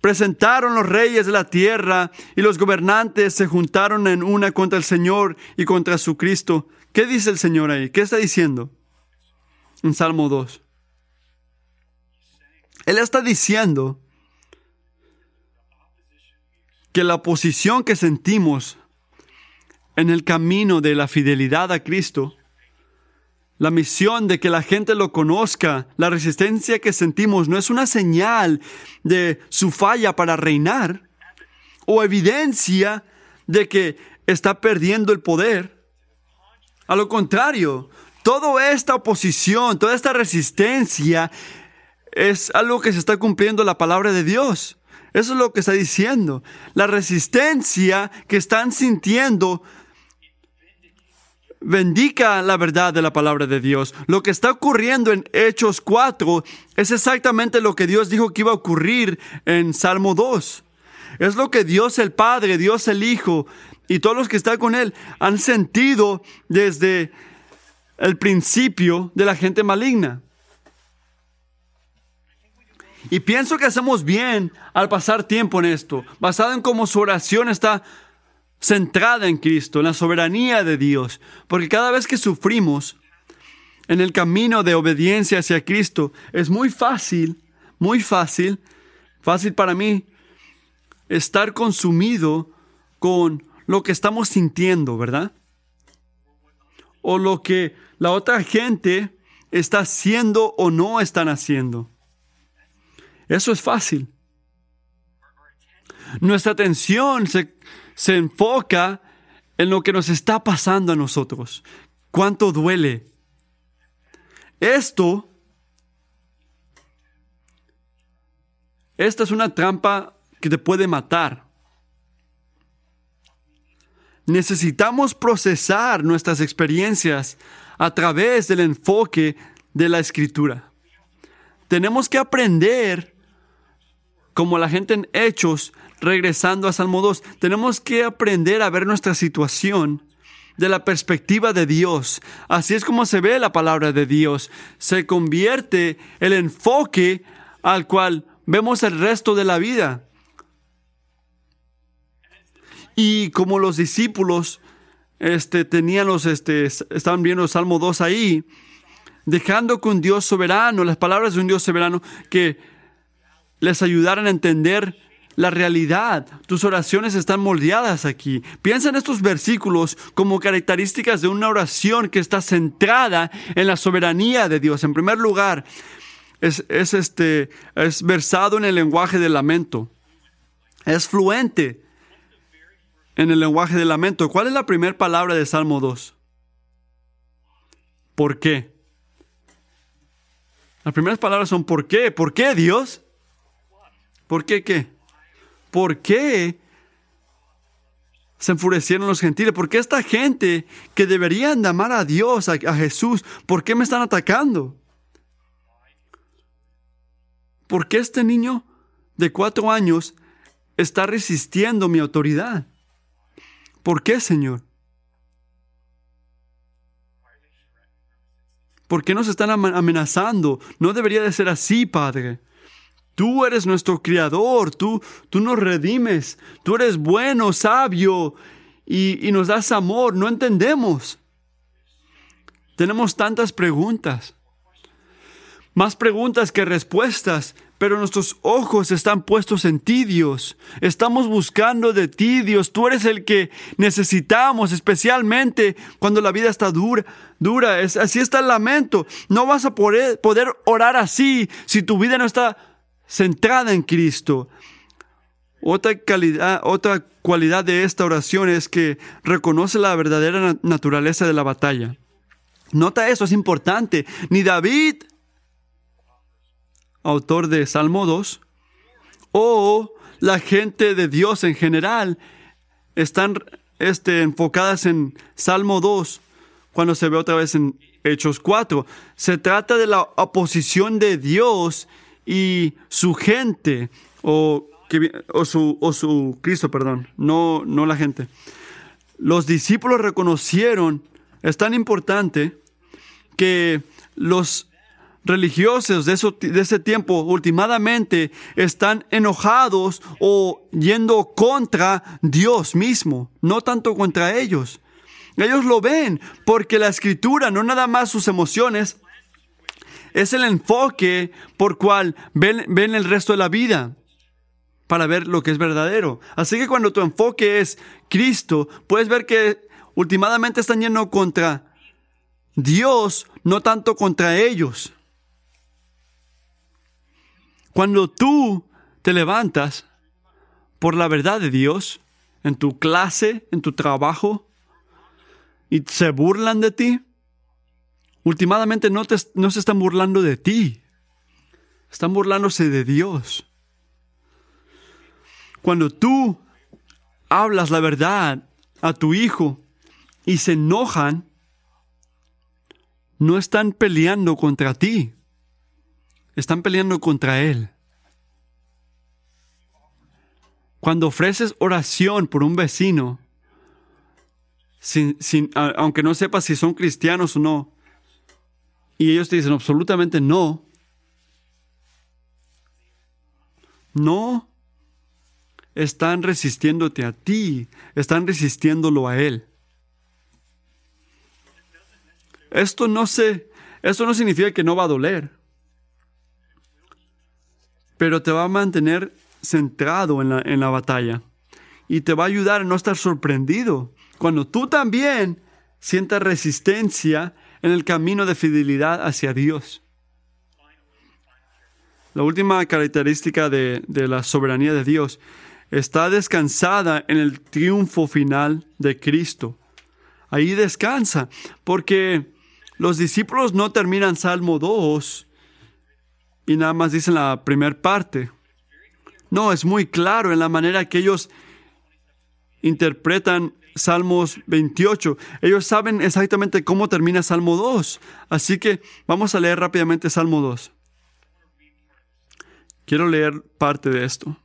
Presentaron 0.00 0.74
los 0.74 0.86
reyes 0.86 1.26
de 1.26 1.32
la 1.32 1.44
tierra 1.44 2.10
y 2.34 2.42
los 2.42 2.58
gobernantes 2.58 3.34
se 3.34 3.46
juntaron 3.46 4.06
en 4.06 4.22
una 4.22 4.52
contra 4.52 4.78
el 4.78 4.84
Señor 4.84 5.36
y 5.56 5.64
contra 5.64 5.98
su 5.98 6.16
Cristo. 6.16 6.68
¿Qué 6.92 7.06
dice 7.06 7.30
el 7.30 7.38
Señor 7.38 7.70
ahí? 7.70 7.90
¿Qué 7.90 8.00
está 8.00 8.16
diciendo? 8.16 8.70
En 9.82 9.94
Salmo 9.94 10.28
2. 10.28 10.62
Él 12.86 12.98
está 12.98 13.20
diciendo 13.20 14.00
que 16.92 17.04
la 17.04 17.16
oposición 17.16 17.84
que 17.84 17.94
sentimos 17.94 18.78
en 19.96 20.10
el 20.10 20.24
camino 20.24 20.80
de 20.80 20.94
la 20.94 21.08
fidelidad 21.08 21.72
a 21.72 21.84
Cristo, 21.84 22.34
la 23.60 23.70
misión 23.70 24.26
de 24.26 24.40
que 24.40 24.48
la 24.48 24.62
gente 24.62 24.94
lo 24.94 25.12
conozca, 25.12 25.86
la 25.98 26.08
resistencia 26.08 26.78
que 26.78 26.94
sentimos 26.94 27.46
no 27.46 27.58
es 27.58 27.68
una 27.68 27.86
señal 27.86 28.62
de 29.04 29.38
su 29.50 29.70
falla 29.70 30.16
para 30.16 30.34
reinar 30.34 31.10
o 31.84 32.02
evidencia 32.02 33.04
de 33.46 33.68
que 33.68 33.98
está 34.26 34.62
perdiendo 34.62 35.12
el 35.12 35.20
poder. 35.20 35.84
A 36.86 36.96
lo 36.96 37.10
contrario, 37.10 37.90
toda 38.22 38.70
esta 38.72 38.94
oposición, 38.94 39.78
toda 39.78 39.94
esta 39.94 40.14
resistencia 40.14 41.30
es 42.12 42.50
algo 42.54 42.80
que 42.80 42.94
se 42.94 42.98
está 42.98 43.18
cumpliendo 43.18 43.62
la 43.62 43.76
palabra 43.76 44.12
de 44.12 44.24
Dios. 44.24 44.78
Eso 45.12 45.34
es 45.34 45.38
lo 45.38 45.52
que 45.52 45.60
está 45.60 45.72
diciendo. 45.72 46.42
La 46.72 46.86
resistencia 46.86 48.10
que 48.26 48.38
están 48.38 48.72
sintiendo 48.72 49.62
bendica 51.60 52.42
la 52.42 52.56
verdad 52.56 52.92
de 52.92 53.02
la 53.02 53.12
palabra 53.12 53.46
de 53.46 53.60
Dios. 53.60 53.94
Lo 54.06 54.22
que 54.22 54.30
está 54.30 54.50
ocurriendo 54.50 55.12
en 55.12 55.24
Hechos 55.32 55.80
4 55.80 56.44
es 56.76 56.90
exactamente 56.90 57.60
lo 57.60 57.76
que 57.76 57.86
Dios 57.86 58.08
dijo 58.08 58.30
que 58.30 58.42
iba 58.42 58.50
a 58.50 58.54
ocurrir 58.54 59.18
en 59.44 59.74
Salmo 59.74 60.14
2. 60.14 60.64
Es 61.18 61.36
lo 61.36 61.50
que 61.50 61.64
Dios 61.64 61.98
el 61.98 62.12
Padre, 62.12 62.56
Dios 62.56 62.88
el 62.88 63.02
Hijo 63.02 63.46
y 63.88 63.98
todos 63.98 64.16
los 64.16 64.28
que 64.28 64.36
están 64.36 64.58
con 64.58 64.74
Él 64.74 64.94
han 65.18 65.38
sentido 65.38 66.22
desde 66.48 67.12
el 67.98 68.16
principio 68.16 69.12
de 69.14 69.24
la 69.24 69.36
gente 69.36 69.62
maligna. 69.62 70.22
Y 73.10 73.20
pienso 73.20 73.56
que 73.56 73.64
hacemos 73.64 74.04
bien 74.04 74.52
al 74.74 74.88
pasar 74.88 75.24
tiempo 75.24 75.58
en 75.58 75.66
esto, 75.66 76.04
basado 76.18 76.52
en 76.52 76.60
cómo 76.60 76.86
su 76.86 77.00
oración 77.00 77.48
está 77.48 77.82
centrada 78.60 79.26
en 79.26 79.38
Cristo, 79.38 79.80
en 79.80 79.86
la 79.86 79.94
soberanía 79.94 80.62
de 80.64 80.76
Dios. 80.76 81.20
Porque 81.48 81.68
cada 81.68 81.90
vez 81.90 82.06
que 82.06 82.16
sufrimos 82.16 82.96
en 83.88 84.00
el 84.00 84.12
camino 84.12 84.62
de 84.62 84.74
obediencia 84.74 85.40
hacia 85.40 85.64
Cristo, 85.64 86.12
es 86.32 86.50
muy 86.50 86.70
fácil, 86.70 87.42
muy 87.78 88.00
fácil, 88.00 88.60
fácil 89.20 89.54
para 89.54 89.74
mí, 89.74 90.06
estar 91.08 91.54
consumido 91.54 92.50
con 92.98 93.44
lo 93.66 93.82
que 93.82 93.92
estamos 93.92 94.28
sintiendo, 94.28 94.96
¿verdad? 94.96 95.32
O 97.02 97.18
lo 97.18 97.42
que 97.42 97.74
la 97.98 98.12
otra 98.12 98.42
gente 98.44 99.16
está 99.50 99.80
haciendo 99.80 100.54
o 100.56 100.70
no 100.70 101.00
están 101.00 101.28
haciendo. 101.28 101.90
Eso 103.28 103.52
es 103.52 103.62
fácil. 103.62 104.08
Nuestra 106.20 106.52
atención 106.52 107.26
se, 107.26 107.54
se 107.94 108.16
enfoca 108.16 109.00
en 109.58 109.70
lo 109.70 109.82
que 109.82 109.92
nos 109.92 110.08
está 110.08 110.42
pasando 110.42 110.92
a 110.92 110.96
nosotros. 110.96 111.62
¿Cuánto 112.10 112.52
duele? 112.52 113.06
Esto, 114.58 115.28
esta 118.96 119.22
es 119.22 119.30
una 119.30 119.54
trampa 119.54 120.16
que 120.40 120.48
te 120.48 120.58
puede 120.58 120.86
matar. 120.86 121.44
Necesitamos 124.26 125.14
procesar 125.14 126.04
nuestras 126.04 126.40
experiencias 126.40 127.36
a 127.78 127.94
través 127.94 128.48
del 128.48 128.60
enfoque 128.60 129.36
de 129.72 129.88
la 129.88 129.98
escritura. 129.98 130.72
Tenemos 131.68 132.08
que 132.08 132.18
aprender 132.18 133.14
como 134.34 134.58
la 134.58 134.68
gente 134.68 134.94
en 134.94 135.08
Hechos, 135.12 135.72
regresando 136.00 136.68
a 136.68 136.72
Salmo 136.72 137.02
2, 137.02 137.22
tenemos 137.38 137.80
que 137.80 138.04
aprender 138.04 138.62
a 138.62 138.70
ver 138.70 138.86
nuestra 138.86 139.14
situación 139.14 140.02
de 140.56 140.68
la 140.68 140.84
perspectiva 140.84 141.52
de 141.52 141.66
Dios. 141.66 142.20
Así 142.48 142.74
es 142.74 142.84
como 142.84 143.06
se 143.06 143.20
ve 143.20 143.38
la 143.38 143.52
palabra 143.52 143.92
de 143.92 144.06
Dios. 144.06 144.50
Se 144.78 145.06
convierte 145.06 145.98
el 146.20 146.32
enfoque 146.32 147.24
al 147.62 147.86
cual 147.86 148.26
vemos 148.46 148.82
el 148.82 148.98
resto 148.98 149.34
de 149.34 149.44
la 149.44 149.58
vida. 149.58 150.04
Y 152.94 153.30
como 153.30 153.58
los 153.58 153.76
discípulos 153.76 154.60
este, 155.18 155.64
tenían 155.64 156.06
los, 156.06 156.26
este, 156.26 156.64
estaban 156.64 157.22
viendo 157.22 157.42
el 157.42 157.48
Salmo 157.48 157.78
2 157.78 158.00
ahí, 158.00 158.44
dejando 159.24 159.80
con 159.80 160.00
Dios 160.00 160.24
soberano, 160.24 160.84
las 160.84 160.96
palabras 160.96 161.34
de 161.34 161.40
un 161.40 161.46
Dios 161.46 161.62
soberano, 161.62 162.02
que 162.30 162.58
les 163.60 163.82
ayudaran 163.82 164.26
a 164.26 164.30
entender 164.30 164.96
la 165.40 165.48
realidad. 165.48 166.26
Tus 166.46 166.64
oraciones 166.64 167.14
están 167.14 167.40
moldeadas 167.40 168.04
aquí. 168.04 168.42
Piensa 168.60 168.90
en 168.90 168.96
estos 168.96 169.22
versículos 169.22 169.96
como 170.12 170.38
características 170.38 171.22
de 171.22 171.28
una 171.28 171.48
oración 171.48 172.10
que 172.10 172.18
está 172.18 172.42
centrada 172.42 173.30
en 173.54 173.66
la 173.66 173.78
soberanía 173.78 174.50
de 174.50 174.60
Dios. 174.60 174.84
En 174.84 174.92
primer 174.92 175.16
lugar, 175.16 175.64
es, 176.42 176.62
este, 176.68 177.48
es 177.74 178.02
versado 178.02 178.58
en 178.58 178.66
el 178.66 178.74
lenguaje 178.74 179.18
del 179.18 179.32
lamento. 179.32 179.90
Es 180.84 181.08
fluente 181.08 181.82
en 183.16 183.30
el 183.30 183.40
lenguaje 183.40 183.76
del 183.76 183.88
lamento. 183.88 184.28
¿Cuál 184.28 184.48
es 184.48 184.52
la 184.52 184.66
primera 184.66 184.98
palabra 184.98 185.34
de 185.34 185.46
Salmo 185.46 185.80
2? 185.80 186.16
¿Por 188.14 188.38
qué? 188.38 188.74
Las 190.84 190.92
primeras 190.92 191.18
palabras 191.18 191.48
son 191.48 191.64
¿por 191.64 191.86
qué? 191.86 192.10
¿Por 192.10 192.34
qué 192.34 192.54
Dios? 192.54 193.00
¿Por 194.26 194.44
qué 194.44 194.62
qué? 194.62 194.99
¿Por 195.70 195.98
qué 195.98 196.58
se 198.38 198.52
enfurecieron 198.52 199.06
los 199.06 199.20
gentiles? 199.20 199.52
¿Por 199.52 199.68
qué 199.68 199.78
esta 199.78 200.02
gente 200.02 200.66
que 200.94 201.06
deberían 201.06 201.62
de 201.62 201.68
amar 201.68 201.92
a 201.92 202.04
Dios, 202.04 202.48
a, 202.48 202.52
a 202.52 202.74
Jesús, 202.74 203.24
por 203.46 203.64
qué 203.64 203.74
me 203.74 203.84
están 203.84 204.02
atacando? 204.02 204.76
¿Por 207.66 207.86
qué 207.86 207.98
este 207.98 208.24
niño 208.24 208.64
de 209.16 209.30
cuatro 209.30 209.70
años 209.70 210.14
está 210.76 211.06
resistiendo 211.06 211.88
mi 211.88 212.00
autoridad? 212.00 212.66
¿Por 213.82 214.02
qué, 214.02 214.20
Señor? 214.20 214.62
¿Por 218.90 219.04
qué 219.04 219.14
nos 219.14 219.28
están 219.28 219.50
amenazando? 219.50 220.58
No 220.80 220.92
debería 220.92 221.22
de 221.22 221.30
ser 221.30 221.48
así, 221.48 221.86
Padre. 221.86 222.40
Tú 223.14 223.44
eres 223.44 223.66
nuestro 223.66 224.02
Creador, 224.02 224.74
tú, 224.74 225.02
tú 225.28 225.40
nos 225.40 225.58
redimes, 225.58 226.38
tú 226.62 226.76
eres 226.76 226.96
bueno, 226.96 227.52
sabio 227.52 228.34
y, 228.86 229.26
y 229.26 229.32
nos 229.32 229.48
das 229.48 229.72
amor. 229.72 230.16
No 230.16 230.28
entendemos. 230.28 231.18
Tenemos 232.76 233.14
tantas 233.14 233.52
preguntas, 233.52 234.34
más 235.74 235.96
preguntas 235.96 236.50
que 236.50 236.64
respuestas, 236.64 237.54
pero 237.80 237.98
nuestros 237.98 238.36
ojos 238.42 238.90
están 238.90 239.22
puestos 239.22 239.64
en 239.64 239.80
ti, 239.80 240.04
Dios. 240.04 240.58
Estamos 240.82 241.28
buscando 241.28 241.94
de 241.94 242.08
ti, 242.08 242.42
Dios. 242.42 242.72
Tú 242.72 242.86
eres 242.86 243.06
el 243.06 243.24
que 243.24 243.50
necesitamos, 243.78 244.72
especialmente 244.72 245.76
cuando 245.98 246.20
la 246.20 246.30
vida 246.30 246.50
está 246.50 246.70
dura. 246.72 247.06
Dura, 247.38 247.80
es, 247.80 247.96
así 247.96 248.18
está 248.18 248.40
el 248.40 248.48
lamento. 248.48 249.06
No 249.30 249.46
vas 249.46 249.64
a 249.64 249.74
poder, 249.74 250.20
poder 250.20 250.48
orar 250.66 250.96
así 250.96 251.48
si 251.64 251.82
tu 251.82 251.98
vida 251.98 252.18
no 252.18 252.26
está 252.26 252.69
centrada 253.10 253.74
en 253.74 253.82
Cristo. 253.82 254.48
Otra, 255.60 255.98
calidad, 255.98 256.60
otra 256.62 257.00
cualidad 257.22 257.64
de 257.64 257.82
esta 257.82 258.04
oración 258.04 258.48
es 258.48 258.68
que 258.68 258.98
reconoce 259.24 259.78
la 259.78 259.94
verdadera 259.96 260.56
naturaleza 260.62 261.26
de 261.26 261.32
la 261.32 261.42
batalla. 261.42 261.96
Nota 262.72 263.08
eso, 263.08 263.24
es 263.24 263.32
importante. 263.32 264.06
Ni 264.30 264.44
David, 264.44 265.02
autor 267.02 267.48
de 267.48 267.66
Salmo 267.66 268.06
2, 268.06 268.40
o 269.32 269.92
la 270.20 270.38
gente 270.38 270.94
de 270.94 271.08
Dios 271.08 271.42
en 271.44 271.56
general 271.56 272.16
están 272.94 273.34
este, 273.80 274.22
enfocadas 274.22 274.86
en 274.86 275.18
Salmo 275.34 275.80
2 275.80 276.20
cuando 276.72 276.94
se 276.94 277.08
ve 277.08 277.16
otra 277.16 277.34
vez 277.34 277.56
en 277.56 277.78
Hechos 278.04 278.38
4. 278.38 278.86
Se 279.16 279.36
trata 279.36 279.76
de 279.76 279.88
la 279.88 280.02
oposición 280.16 281.00
de 281.00 281.16
Dios 281.16 281.88
y 282.30 282.74
su 282.88 283.14
gente, 283.14 283.90
o, 284.22 284.68
su, 285.44 285.78
o 285.80 285.92
su 285.92 286.38
Cristo, 286.40 286.70
perdón, 286.70 287.08
no, 287.16 287.64
no 287.66 287.86
la 287.86 287.96
gente. 287.96 288.28
Los 289.18 289.48
discípulos 289.48 290.00
reconocieron, 290.00 291.02
es 291.42 291.56
tan 291.56 291.74
importante, 291.74 292.56
que 293.36 293.82
los 294.14 294.68
religiosos 295.24 296.04
de, 296.04 296.50
de, 296.50 296.60
ese 296.60 296.78
tiempo 296.78 297.20
últimamente 297.22 298.30
están 298.54 299.04
enojados 299.10 300.00
o 300.20 300.62
yendo 300.70 301.32
contra 301.34 302.20
Dios 302.22 302.76
mismo, 302.76 303.28
no 303.40 303.60
tanto 303.60 303.96
contra 303.96 304.38
ellos. 304.38 304.78
Ellos 305.36 305.64
lo 305.64 305.80
ven 305.80 306.20
porque 306.46 306.78
la 306.78 306.86
escritura, 306.86 307.50
no 307.50 307.64
nada 307.64 307.88
más 307.88 308.08
sus 308.08 308.28
emociones, 308.28 308.98
es 310.12 310.32
el 310.32 310.44
enfoque 310.44 311.32
por 311.56 311.78
cual 311.78 312.16
ven, 312.34 312.64
ven 312.68 312.94
el 312.94 313.04
resto 313.04 313.32
de 313.32 313.38
la 313.38 313.48
vida 313.48 313.96
para 314.86 315.06
ver 315.06 315.28
lo 315.28 315.42
que 315.42 315.50
es 315.50 315.58
verdadero. 315.58 316.20
Así 316.34 316.58
que 316.58 316.66
cuando 316.66 316.92
tu 316.92 317.00
enfoque 317.00 317.60
es 317.60 317.78
Cristo, 318.08 318.68
puedes 318.86 319.08
ver 319.08 319.24
que 319.24 319.68
últimamente 319.94 320.60
están 320.60 320.80
yendo 320.80 321.10
contra 321.10 321.74
Dios, 322.56 323.26
no 323.44 323.60
tanto 323.60 323.94
contra 323.94 324.36
ellos. 324.36 324.92
Cuando 327.72 328.10
tú 328.10 328.68
te 329.02 329.12
levantas 329.12 329.86
por 330.78 330.94
la 330.94 331.08
verdad 331.08 331.40
de 331.40 331.50
Dios, 331.50 332.00
en 332.42 332.56
tu 332.56 332.78
clase, 332.78 333.46
en 333.52 333.62
tu 333.62 333.72
trabajo, 333.72 334.48
y 335.68 335.82
se 335.86 336.10
burlan 336.10 336.60
de 336.60 336.72
ti, 336.72 337.00
últimamente 338.30 338.90
no, 338.90 339.04
te, 339.04 339.16
no 339.34 339.50
se 339.50 339.58
están 339.58 339.78
burlando 339.78 340.22
de 340.22 340.36
ti, 340.36 340.82
están 341.90 342.12
burlándose 342.12 342.68
de 342.68 342.84
Dios. 342.84 343.46
Cuando 345.62 345.90
tú 345.90 346.38
hablas 347.28 347.70
la 347.70 347.80
verdad 347.80 348.48
a 348.80 348.92
tu 348.94 349.14
hijo 349.14 349.60
y 350.24 350.38
se 350.38 350.52
enojan, 350.52 351.28
no 353.18 353.36
están 353.36 353.72
peleando 353.72 354.36
contra 354.36 354.72
ti, 354.74 355.12
están 356.36 356.62
peleando 356.62 357.00
contra 357.00 357.42
Él. 357.42 357.70
Cuando 360.78 361.08
ofreces 361.08 361.54
oración 361.58 362.26
por 362.26 362.42
un 362.42 362.56
vecino, 362.56 363.20
sin, 364.80 365.18
aunque 365.54 366.02
no 366.02 366.14
sepas 366.14 366.44
si 366.44 366.56
son 366.56 366.72
cristianos 366.72 367.36
o 367.36 367.40
no, 367.40 367.74
y 369.00 369.12
ellos 369.12 369.30
te 369.30 369.36
dicen 369.36 369.54
absolutamente 369.54 370.20
no, 370.20 370.62
no 373.94 374.46
están 375.74 376.22
resistiéndote 376.22 377.06
a 377.06 377.12
ti, 377.12 377.68
están 377.94 378.26
resistiéndolo 378.26 379.08
a 379.08 379.18
Él. 379.18 379.46
Esto 382.50 382.88
no 382.88 383.04
esto 383.04 384.04
no 384.04 384.12
significa 384.12 384.52
que 384.52 384.64
no 384.64 384.76
va 384.76 384.84
a 384.84 384.88
doler, 384.88 385.30
pero 387.96 388.22
te 388.22 388.32
va 388.32 388.44
a 388.44 388.48
mantener 388.48 389.14
centrado 389.40 390.20
en 390.20 390.28
la, 390.28 390.42
en 390.42 390.60
la 390.60 390.68
batalla 390.68 391.22
y 391.88 392.02
te 392.02 392.12
va 392.12 392.24
a 392.24 392.26
ayudar 392.26 392.60
a 392.60 392.64
no 392.64 392.74
estar 392.74 392.98
sorprendido 392.98 393.94
cuando 394.18 394.46
tú 394.46 394.66
también 394.66 395.40
sientas 395.78 396.20
resistencia 396.22 397.34
en 397.62 397.72
el 397.72 397.84
camino 397.84 398.26
de 398.26 398.34
fidelidad 398.34 399.06
hacia 399.06 399.34
Dios. 399.34 399.82
La 402.14 402.22
última 402.24 402.64
característica 402.66 403.48
de, 403.48 403.82
la 403.88 404.22
soberanía 404.22 404.72
de 404.74 404.84
Dios 404.84 405.20
está 405.70 406.10
descansada 406.10 407.04
en 407.06 407.18
el 407.18 407.40
triunfo 407.40 408.08
final 408.08 408.66
de 408.78 408.98
Cristo. 408.98 409.56
Ahí 410.28 410.54
descansa, 410.54 411.28
porque 411.62 412.32
los 412.78 412.98
discípulos 412.98 413.52
no 413.52 413.70
terminan 413.70 414.16
Salmo 414.16 414.58
2 414.58 415.28
y 416.46 416.56
nada 416.56 416.72
más 416.72 416.92
dicen 416.92 417.14
la 417.14 417.44
primera 417.44 417.80
parte. 417.80 418.30
No, 419.30 419.52
es 419.52 419.64
muy 419.64 419.86
claro 419.86 420.32
en 420.32 420.40
la 420.40 420.48
manera 420.48 420.88
que 420.88 420.98
ellos 420.98 421.30
interpretan 422.62 423.54
Salmos 423.80 424.40
28. 424.46 425.16
Ellos 425.42 425.66
saben 425.66 426.00
exactamente 426.00 426.64
cómo 426.64 426.88
termina 426.88 427.22
Salmo 427.22 427.56
2. 427.56 428.00
Así 428.28 428.58
que 428.58 428.80
vamos 429.06 429.34
a 429.34 429.40
leer 429.40 429.58
rápidamente 429.58 430.10
Salmo 430.10 430.40
2. 430.40 430.72
Quiero 432.84 433.08
leer 433.08 433.42
parte 433.58 433.90
de 433.90 434.04
esto. 434.04 434.36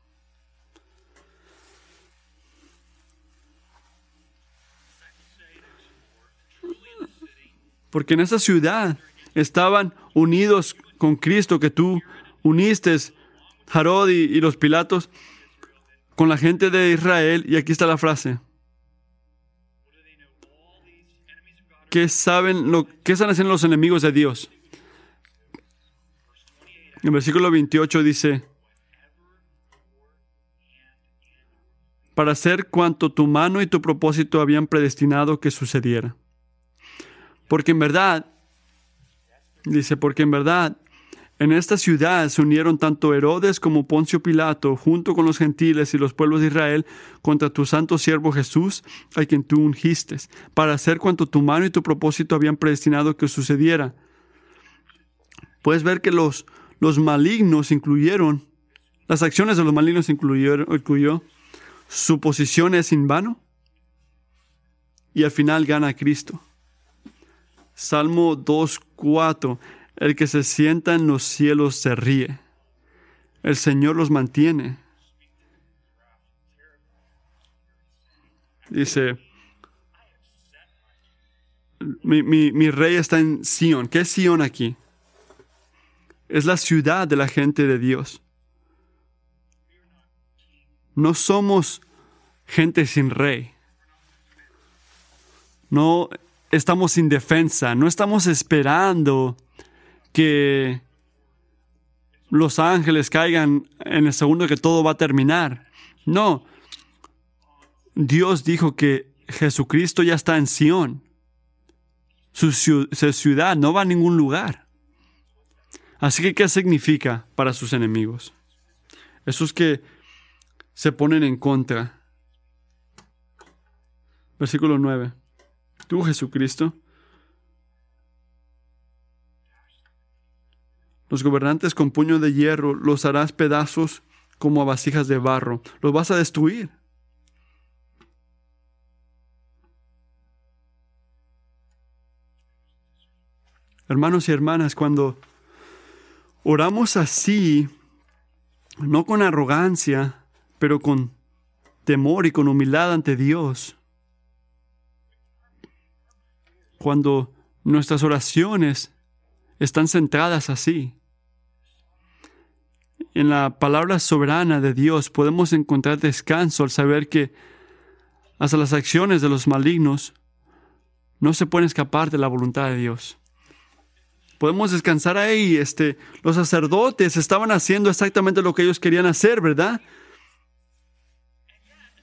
porque 7.96 8.16
en 8.16 8.20
esa 8.20 8.40
ciudad 8.40 8.98
estaban 9.36 9.94
unidos 10.14 10.76
con 10.98 11.16
Cristo, 11.16 11.62
que 11.62 11.70
tú 11.70 12.02
uniste, 12.44 12.94
Jarod 13.70 14.10
y, 14.10 14.42
los 14.42 14.58
Pilatos, 14.58 15.10
con 16.18 16.28
la 16.28 16.36
gente 16.36 16.70
de 16.70 16.92
Israel. 16.92 17.46
Y 17.48 17.56
aquí 17.56 17.72
está 17.72 17.88
la 17.88 17.98
frase. 17.98 18.38
¿Qué 21.96 22.10
saben 22.10 22.74
lo 22.74 22.90
que 23.04 23.14
están 23.14 23.30
haciendo 23.30 23.54
los 23.54 23.64
enemigos 23.64 24.02
de 24.02 24.12
Dios? 24.12 24.52
En 27.04 27.14
versículo 27.14 27.50
28 27.50 28.04
dice, 28.04 28.44
para 32.14 32.34
hacer 32.34 32.68
cuanto 32.68 33.14
tu 33.14 33.28
mano 33.28 33.62
y 33.62 33.68
tu 33.68 33.82
propósito 33.82 34.42
habían 34.42 34.68
predestinado 34.68 35.40
que 35.40 35.52
sucediera. 35.52 36.18
Porque 37.48 37.72
en 37.72 37.80
verdad, 37.80 38.26
dice, 39.64 39.96
porque 39.96 40.24
en 40.24 40.32
verdad, 40.32 40.76
en 41.38 41.52
esta 41.52 41.78
ciudad 41.78 42.30
se 42.30 42.42
unieron 42.42 42.78
tanto 42.78 43.14
Herodes 43.14 43.60
como 43.60 43.88
Poncio 43.88 44.24
Pilato, 44.24 44.78
junto 44.78 45.14
con 45.14 45.26
los 45.26 45.38
gentiles 45.38 45.94
y 45.94 45.98
los 45.98 46.14
pueblos 46.14 46.40
de 46.40 46.48
Israel, 46.48 46.86
contra 47.22 47.50
tu 47.50 47.66
santo 47.66 47.98
siervo 47.98 48.32
Jesús, 48.32 48.84
a 49.16 49.26
quien 49.26 49.44
tú 49.44 49.60
ungiste, 49.60 50.16
para 50.54 50.74
hacer 50.74 50.98
cuanto 50.98 51.26
tu 51.26 51.42
mano 51.42 51.66
y 51.66 51.70
tu 51.70 51.84
propósito 51.84 52.36
habían 52.36 52.56
predestinado 52.56 53.18
que 53.18 53.28
sucediera. 53.28 53.94
Puedes 55.62 55.84
ver 55.84 56.00
que 56.00 56.12
los, 56.12 56.46
los 56.80 57.00
malignos 57.00 57.72
incluyeron, 57.72 58.46
las 59.08 59.22
acciones 59.22 59.58
de 59.58 59.66
los 59.66 59.74
malignos 59.74 60.08
incluyeron, 60.08 60.68
incluyó, 60.74 61.22
su 61.90 62.22
posición 62.22 62.76
es 62.76 62.94
en 62.94 63.08
vano, 63.08 63.42
y 65.14 65.24
al 65.24 65.32
final 65.32 65.66
gana 65.66 65.94
Cristo. 65.94 66.42
Salmo 67.74 68.38
2.4. 68.38 69.58
El 69.98 70.16
que 70.16 70.28
se 70.28 70.44
sienta 70.44 70.96
en 70.96 71.08
los 71.08 71.24
cielos 71.24 71.76
se 71.76 71.96
ríe. 71.96 72.40
El 73.44 73.56
Señor 73.56 73.96
los 73.96 74.10
mantiene. 74.10 74.78
Dice, 78.70 79.18
mi, 82.04 82.24
mi, 82.24 82.72
rey 82.72 82.96
está 82.96 83.20
en 83.20 83.46
Sion. 83.46 83.88
¿Qué 83.88 84.02
es 84.02 84.10
Sion 84.10 84.42
aquí? 84.42 84.76
Es 86.28 86.46
la 86.46 86.58
ciudad 86.58 87.08
de 87.08 87.16
la 87.16 87.28
gente 87.28 87.68
de 87.68 87.78
Dios. 87.78 88.22
No 90.96 91.14
somos 91.14 91.82
gente 92.46 92.86
sin 92.86 93.12
rey. 93.12 93.54
No 95.70 96.10
estamos 96.52 96.94
sin 96.94 97.10
defensa, 97.10 97.76
no 97.76 97.88
estamos 97.88 98.28
esperando 98.28 99.38
que 100.16 100.82
los 102.30 102.58
ángeles 102.58 103.10
caigan 103.10 103.70
en 103.80 104.08
el 104.08 104.14
segundo 104.14 104.48
que 104.48 104.56
todo 104.56 104.82
va 104.82 104.92
a 104.92 104.98
terminar. 104.98 105.70
No, 106.06 106.46
Dios 107.96 108.46
dijo 108.46 108.78
que 108.78 109.12
Jesucristo 109.28 110.04
ya 110.04 110.14
está 110.14 110.38
en 110.38 110.48
Sión. 110.48 111.04
Su 112.32 112.54
ciudad 112.54 113.58
no 113.58 113.74
va 113.74 113.82
a 113.82 113.86
ningún 113.86 114.16
lugar. 114.16 114.68
Así 116.00 116.24
que, 116.24 116.34
¿qué 116.34 116.48
significa 116.48 117.28
para 117.36 117.52
sus 117.52 117.74
enemigos? 117.74 118.34
Esos 119.26 119.52
que 119.52 119.82
se 120.74 120.94
ponen 120.94 121.24
en 121.24 121.36
contra. 121.36 122.02
Versículo 124.40 124.78
9 124.78 125.12
tú 125.88 126.02
Jesucristo, 126.04 126.74
los 131.10 131.24
gobernantes 131.24 131.76
con 131.76 131.92
puño 131.92 132.20
de 132.20 132.34
hierro 132.34 132.74
los 132.74 133.06
harás 133.06 133.32
pedazos 133.32 134.02
como 134.38 134.62
a 134.62 134.66
vasijas 134.66 135.08
de 135.08 135.18
barro, 135.18 135.62
los 135.82 135.94
vas 135.94 136.12
a 136.12 136.18
destruir. 136.18 136.70
Hermanos 143.88 144.28
y 144.28 144.32
hermanas, 144.32 144.74
cuando 144.74 145.20
oramos 146.44 146.98
así, 146.98 147.70
no 148.80 149.06
con 149.06 149.22
arrogancia, 149.22 150.24
pero 150.58 150.80
con 150.80 151.12
temor 151.84 152.26
y 152.26 152.32
con 152.32 152.48
humildad 152.48 152.94
ante 152.94 153.16
Dios, 153.16 153.78
cuando 156.80 157.32
nuestras 157.64 158.02
oraciones 158.02 158.95
están 159.60 159.88
centradas 159.88 160.50
así. 160.50 160.94
En 163.14 163.30
la 163.30 163.60
palabra 163.60 164.00
soberana 164.00 164.60
de 164.60 164.74
Dios 164.74 165.10
podemos 165.10 165.54
encontrar 165.54 166.00
descanso 166.00 166.64
al 166.64 166.70
saber 166.70 167.08
que 167.08 167.34
hasta 168.40 168.58
las 168.58 168.74
acciones 168.74 169.22
de 169.22 169.30
los 169.30 169.48
malignos 169.48 170.14
no 171.20 171.34
se 171.34 171.46
pueden 171.46 171.66
escapar 171.66 172.12
de 172.12 172.18
la 172.18 172.28
voluntad 172.28 172.68
de 172.68 172.78
Dios. 172.78 173.18
Podemos 174.38 174.72
descansar 174.72 175.18
ahí. 175.18 175.56
Este, 175.56 175.98
los 176.24 176.36
sacerdotes 176.36 177.16
estaban 177.16 177.52
haciendo 177.52 177.90
exactamente 177.90 178.42
lo 178.42 178.54
que 178.54 178.64
ellos 178.64 178.80
querían 178.80 179.06
hacer, 179.06 179.40
¿verdad? 179.40 179.82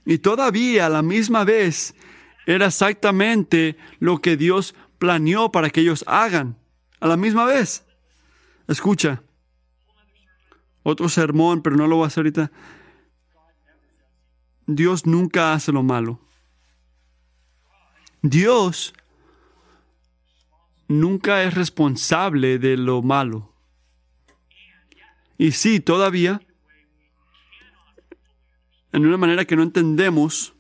Y 0.05 0.19
todavía 0.19 0.87
a 0.87 0.89
la 0.89 1.03
misma 1.03 1.45
vez 1.45 1.95
era 2.47 2.67
exactamente 2.67 3.77
lo 4.01 4.21
que 4.21 4.37
Dios 4.37 4.75
planeó 4.99 5.53
para 5.53 5.71
que 5.71 5.83
ellos 5.83 6.05
hagan. 6.07 6.57
A 7.03 7.09
la 7.09 7.17
misma 7.17 7.45
vez. 7.45 7.85
Escucha. 8.69 9.25
Otro 10.85 11.09
sermón, 11.09 11.61
pero 11.61 11.75
no 11.75 11.89
lo 11.89 11.97
voy 11.97 12.05
a 12.05 12.07
hacer 12.07 12.21
ahorita. 12.21 12.53
Dios 14.69 15.05
nunca 15.05 15.53
hace 15.53 15.73
lo 15.73 15.83
malo. 15.83 16.21
Dios 18.23 18.95
nunca 20.87 21.43
es 21.43 21.55
responsable 21.55 22.61
de 22.61 22.77
lo 22.77 23.03
malo. 23.03 23.53
Y 25.39 25.51
sí, 25.51 25.81
todavía, 25.81 26.41
en 28.93 29.07
una 29.07 29.17
manera 29.17 29.45
que 29.45 29.57
no 29.57 29.65
entendemos, 29.65 30.55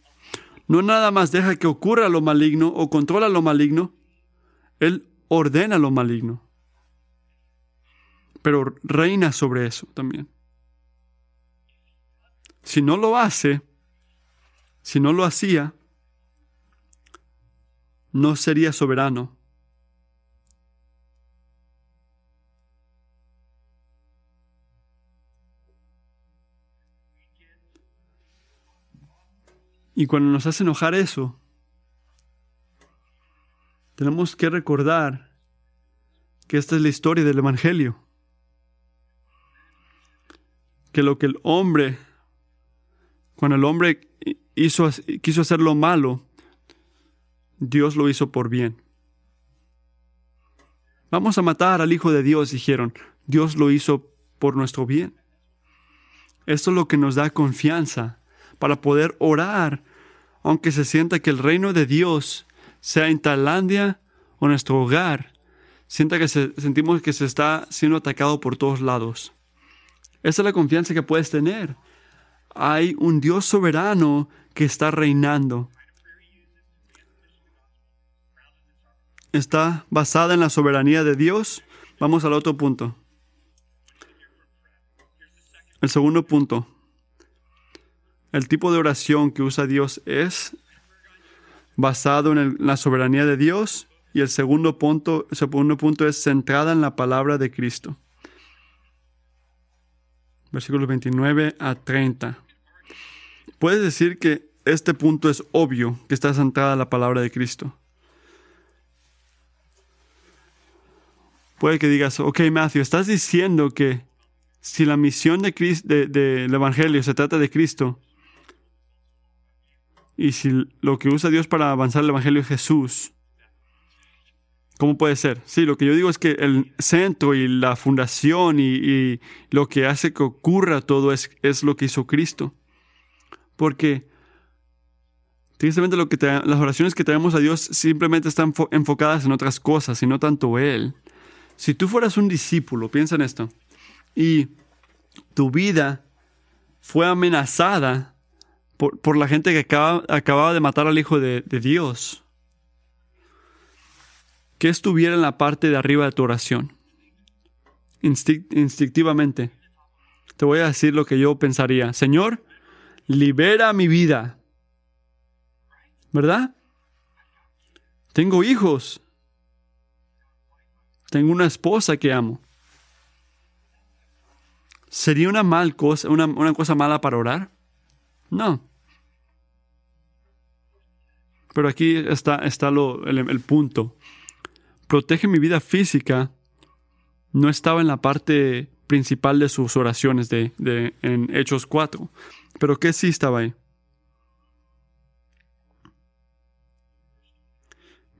no 0.66 0.82
nada 0.82 1.12
más 1.12 1.30
deja 1.30 1.54
que 1.54 1.68
ocurra 1.68 2.08
lo 2.08 2.20
maligno 2.20 2.66
o 2.66 2.90
controla 2.90 3.28
lo 3.28 3.42
maligno, 3.42 3.92
Él 4.80 5.11
ordena 5.34 5.78
lo 5.78 5.90
maligno. 5.90 6.42
Pero 8.42 8.74
reina 8.82 9.32
sobre 9.32 9.66
eso 9.66 9.86
también. 9.94 10.28
Si 12.62 12.82
no 12.82 12.98
lo 12.98 13.16
hace, 13.16 13.62
si 14.82 15.00
no 15.00 15.14
lo 15.14 15.24
hacía, 15.24 15.74
no 18.12 18.36
sería 18.36 18.74
soberano. 18.74 19.34
Y 29.94 30.06
cuando 30.06 30.30
nos 30.30 30.46
hace 30.46 30.62
enojar 30.62 30.94
eso, 30.94 31.41
tenemos 34.02 34.34
que 34.34 34.50
recordar 34.50 35.30
que 36.48 36.58
esta 36.58 36.74
es 36.74 36.82
la 36.82 36.88
historia 36.88 37.22
del 37.22 37.38
Evangelio. 37.38 37.96
Que 40.90 41.04
lo 41.04 41.18
que 41.18 41.26
el 41.26 41.38
hombre, 41.44 41.98
cuando 43.36 43.54
el 43.54 43.62
hombre 43.62 44.10
quiso 44.56 45.40
hacer 45.40 45.60
lo 45.60 45.76
malo, 45.76 46.26
Dios 47.58 47.94
lo 47.94 48.08
hizo 48.08 48.32
por 48.32 48.48
bien. 48.48 48.82
Vamos 51.12 51.38
a 51.38 51.42
matar 51.42 51.80
al 51.80 51.92
Hijo 51.92 52.10
de 52.10 52.24
Dios, 52.24 52.50
dijeron. 52.50 52.92
Dios 53.28 53.54
lo 53.54 53.70
hizo 53.70 54.10
por 54.40 54.56
nuestro 54.56 54.84
bien. 54.84 55.14
Esto 56.46 56.72
es 56.72 56.74
lo 56.74 56.88
que 56.88 56.96
nos 56.96 57.14
da 57.14 57.30
confianza 57.30 58.18
para 58.58 58.80
poder 58.80 59.14
orar, 59.20 59.84
aunque 60.42 60.72
se 60.72 60.84
sienta 60.84 61.20
que 61.20 61.30
el 61.30 61.38
reino 61.38 61.72
de 61.72 61.86
Dios 61.86 62.48
sea 62.82 63.08
en 63.08 63.20
Tailandia 63.20 64.00
o 64.40 64.48
nuestro 64.48 64.82
hogar, 64.82 65.32
sienta 65.86 66.18
que 66.18 66.26
sentimos 66.26 67.00
que 67.00 67.12
se 67.12 67.24
está 67.24 67.66
siendo 67.70 67.96
atacado 67.96 68.40
por 68.40 68.56
todos 68.56 68.80
lados. 68.80 69.32
Esa 70.24 70.42
es 70.42 70.44
la 70.44 70.52
confianza 70.52 70.92
que 70.92 71.02
puedes 71.02 71.30
tener. 71.30 71.76
Hay 72.54 72.94
un 72.98 73.20
Dios 73.20 73.46
soberano 73.46 74.28
que 74.52 74.64
está 74.64 74.90
reinando. 74.90 75.70
Está 79.30 79.86
basada 79.88 80.34
en 80.34 80.40
la 80.40 80.50
soberanía 80.50 81.04
de 81.04 81.14
Dios. 81.14 81.62
Vamos 82.00 82.24
al 82.24 82.32
otro 82.32 82.56
punto. 82.56 82.96
El 85.80 85.88
segundo 85.88 86.26
punto. 86.26 86.66
El 88.32 88.48
tipo 88.48 88.72
de 88.72 88.78
oración 88.78 89.30
que 89.30 89.42
usa 89.42 89.66
Dios 89.66 90.02
es 90.04 90.56
basado 91.76 92.32
en 92.32 92.56
la 92.58 92.76
soberanía 92.76 93.24
de 93.24 93.36
Dios 93.36 93.88
y 94.14 94.20
el 94.20 94.28
segundo 94.28 94.78
punto, 94.78 95.26
segundo 95.32 95.76
punto 95.76 96.06
es 96.06 96.22
centrada 96.22 96.72
en 96.72 96.80
la 96.80 96.96
palabra 96.96 97.38
de 97.38 97.50
Cristo. 97.50 97.96
Versículos 100.50 100.86
29 100.86 101.56
a 101.58 101.74
30. 101.74 102.38
Puedes 103.58 103.80
decir 103.80 104.18
que 104.18 104.50
este 104.64 104.92
punto 104.92 105.30
es 105.30 105.42
obvio, 105.52 105.98
que 106.08 106.14
está 106.14 106.34
centrada 106.34 106.74
en 106.74 106.78
la 106.78 106.90
palabra 106.90 107.20
de 107.20 107.30
Cristo. 107.30 107.76
Puede 111.58 111.78
que 111.78 111.88
digas, 111.88 112.18
ok, 112.20 112.40
Matthew, 112.50 112.82
estás 112.82 113.06
diciendo 113.06 113.70
que 113.70 114.02
si 114.60 114.84
la 114.84 114.96
misión 114.96 115.42
del 115.42 115.54
de, 115.84 116.44
Evangelio 116.44 117.02
se 117.02 117.14
trata 117.14 117.38
de 117.38 117.50
Cristo, 117.50 118.00
y 120.16 120.32
si 120.32 120.68
lo 120.80 120.98
que 120.98 121.08
usa 121.08 121.30
Dios 121.30 121.46
para 121.46 121.70
avanzar 121.70 122.04
el 122.04 122.10
Evangelio 122.10 122.40
es 122.40 122.48
Jesús, 122.48 123.12
¿cómo 124.78 124.98
puede 124.98 125.16
ser? 125.16 125.40
Sí, 125.44 125.64
lo 125.64 125.76
que 125.76 125.86
yo 125.86 125.94
digo 125.94 126.10
es 126.10 126.18
que 126.18 126.32
el 126.32 126.74
centro 126.78 127.34
y 127.34 127.48
la 127.48 127.76
fundación 127.76 128.58
y, 128.58 129.20
lo 129.50 129.68
que 129.68 129.86
hace 129.86 130.12
que 130.12 130.22
ocurra 130.22 130.80
todo 130.80 131.12
es, 131.12 131.30
es 131.42 131.62
lo 131.62 131.76
que 131.76 131.86
hizo 131.86 132.06
Cristo. 132.06 132.54
Porque 133.56 134.08
tristemente 135.56 135.96
lo 135.96 136.08
que 136.08 136.18
las 136.26 136.58
oraciones 136.58 136.94
que 136.94 137.04
traemos 137.04 137.34
a 137.34 137.38
Dios 137.38 137.60
simplemente 137.60 138.28
están 138.28 138.52
enfocadas 138.70 139.24
en 139.24 139.32
otras 139.32 139.60
cosas 139.60 140.02
y 140.02 140.06
no 140.06 140.18
tanto 140.18 140.58
Él. 140.58 140.94
Si 141.56 141.74
tú 141.74 141.86
fueras 141.86 142.16
un 142.16 142.28
discípulo, 142.28 142.90
piensa 142.90 143.14
en 143.14 143.20
esto, 143.22 143.48
y 144.14 144.48
tu 145.34 145.50
vida 145.50 146.04
fue 146.80 147.06
amenazada 147.06 148.11
por, 148.76 149.16
la 149.16 149.28
gente 149.28 149.52
que 149.52 149.76
acababa 150.08 150.52
de 150.52 150.60
matar 150.60 150.86
al 150.86 150.98
Hijo 150.98 151.20
de, 151.20 151.42
Dios. 151.42 152.24
Que 154.58 154.68
estuviera 154.68 155.14
en 155.14 155.22
la 155.22 155.38
parte 155.38 155.70
de 155.70 155.76
arriba 155.76 156.04
de 156.04 156.12
tu 156.12 156.22
oración. 156.22 156.76
instintivamente. 158.02 159.50
Te 160.36 160.44
voy 160.44 160.60
a 160.60 160.66
decir 160.66 160.94
lo 160.94 161.04
que 161.04 161.18
yo 161.18 161.38
pensaría. 161.38 161.92
Señor, 161.92 162.44
libera 163.06 163.72
mi 163.72 163.88
vida. 163.88 164.38
¿Verdad? 166.12 166.54
Tengo 168.12 168.44
hijos. 168.44 169.00
Tengo 171.10 171.32
una 171.32 171.46
esposa 171.46 171.96
que 171.96 172.12
amo. 172.12 172.40
¿Sería 174.88 175.28
una 175.28 175.42
mal 175.42 175.74
cosa, 175.76 176.08
una, 176.10 176.26
una 176.26 176.52
cosa 176.52 176.74
mala 176.74 177.00
para 177.00 177.16
orar? 177.16 177.50
No. 178.32 178.66
Pero 181.52 181.68
aquí 181.68 181.96
está, 181.96 182.36
está 182.36 182.70
lo, 182.70 183.04
el, 183.04 183.40
punto. 183.40 183.94
Protege 184.88 185.28
mi 185.28 185.38
vida 185.38 185.60
física 185.60 186.30
no 187.32 187.50
estaba 187.50 187.82
en 187.82 187.88
la 187.88 187.98
parte 187.98 188.70
principal 188.86 189.38
de 189.38 189.50
sus 189.50 189.76
oraciones 189.76 190.30
de, 190.30 190.52
de, 190.56 190.94
en 191.02 191.28
Hechos 191.36 191.66
4. 191.66 192.08
Pero 192.58 192.78
¿qué 192.78 192.94
sí 192.94 193.08
estaba 193.08 193.40
ahí? 193.40 193.54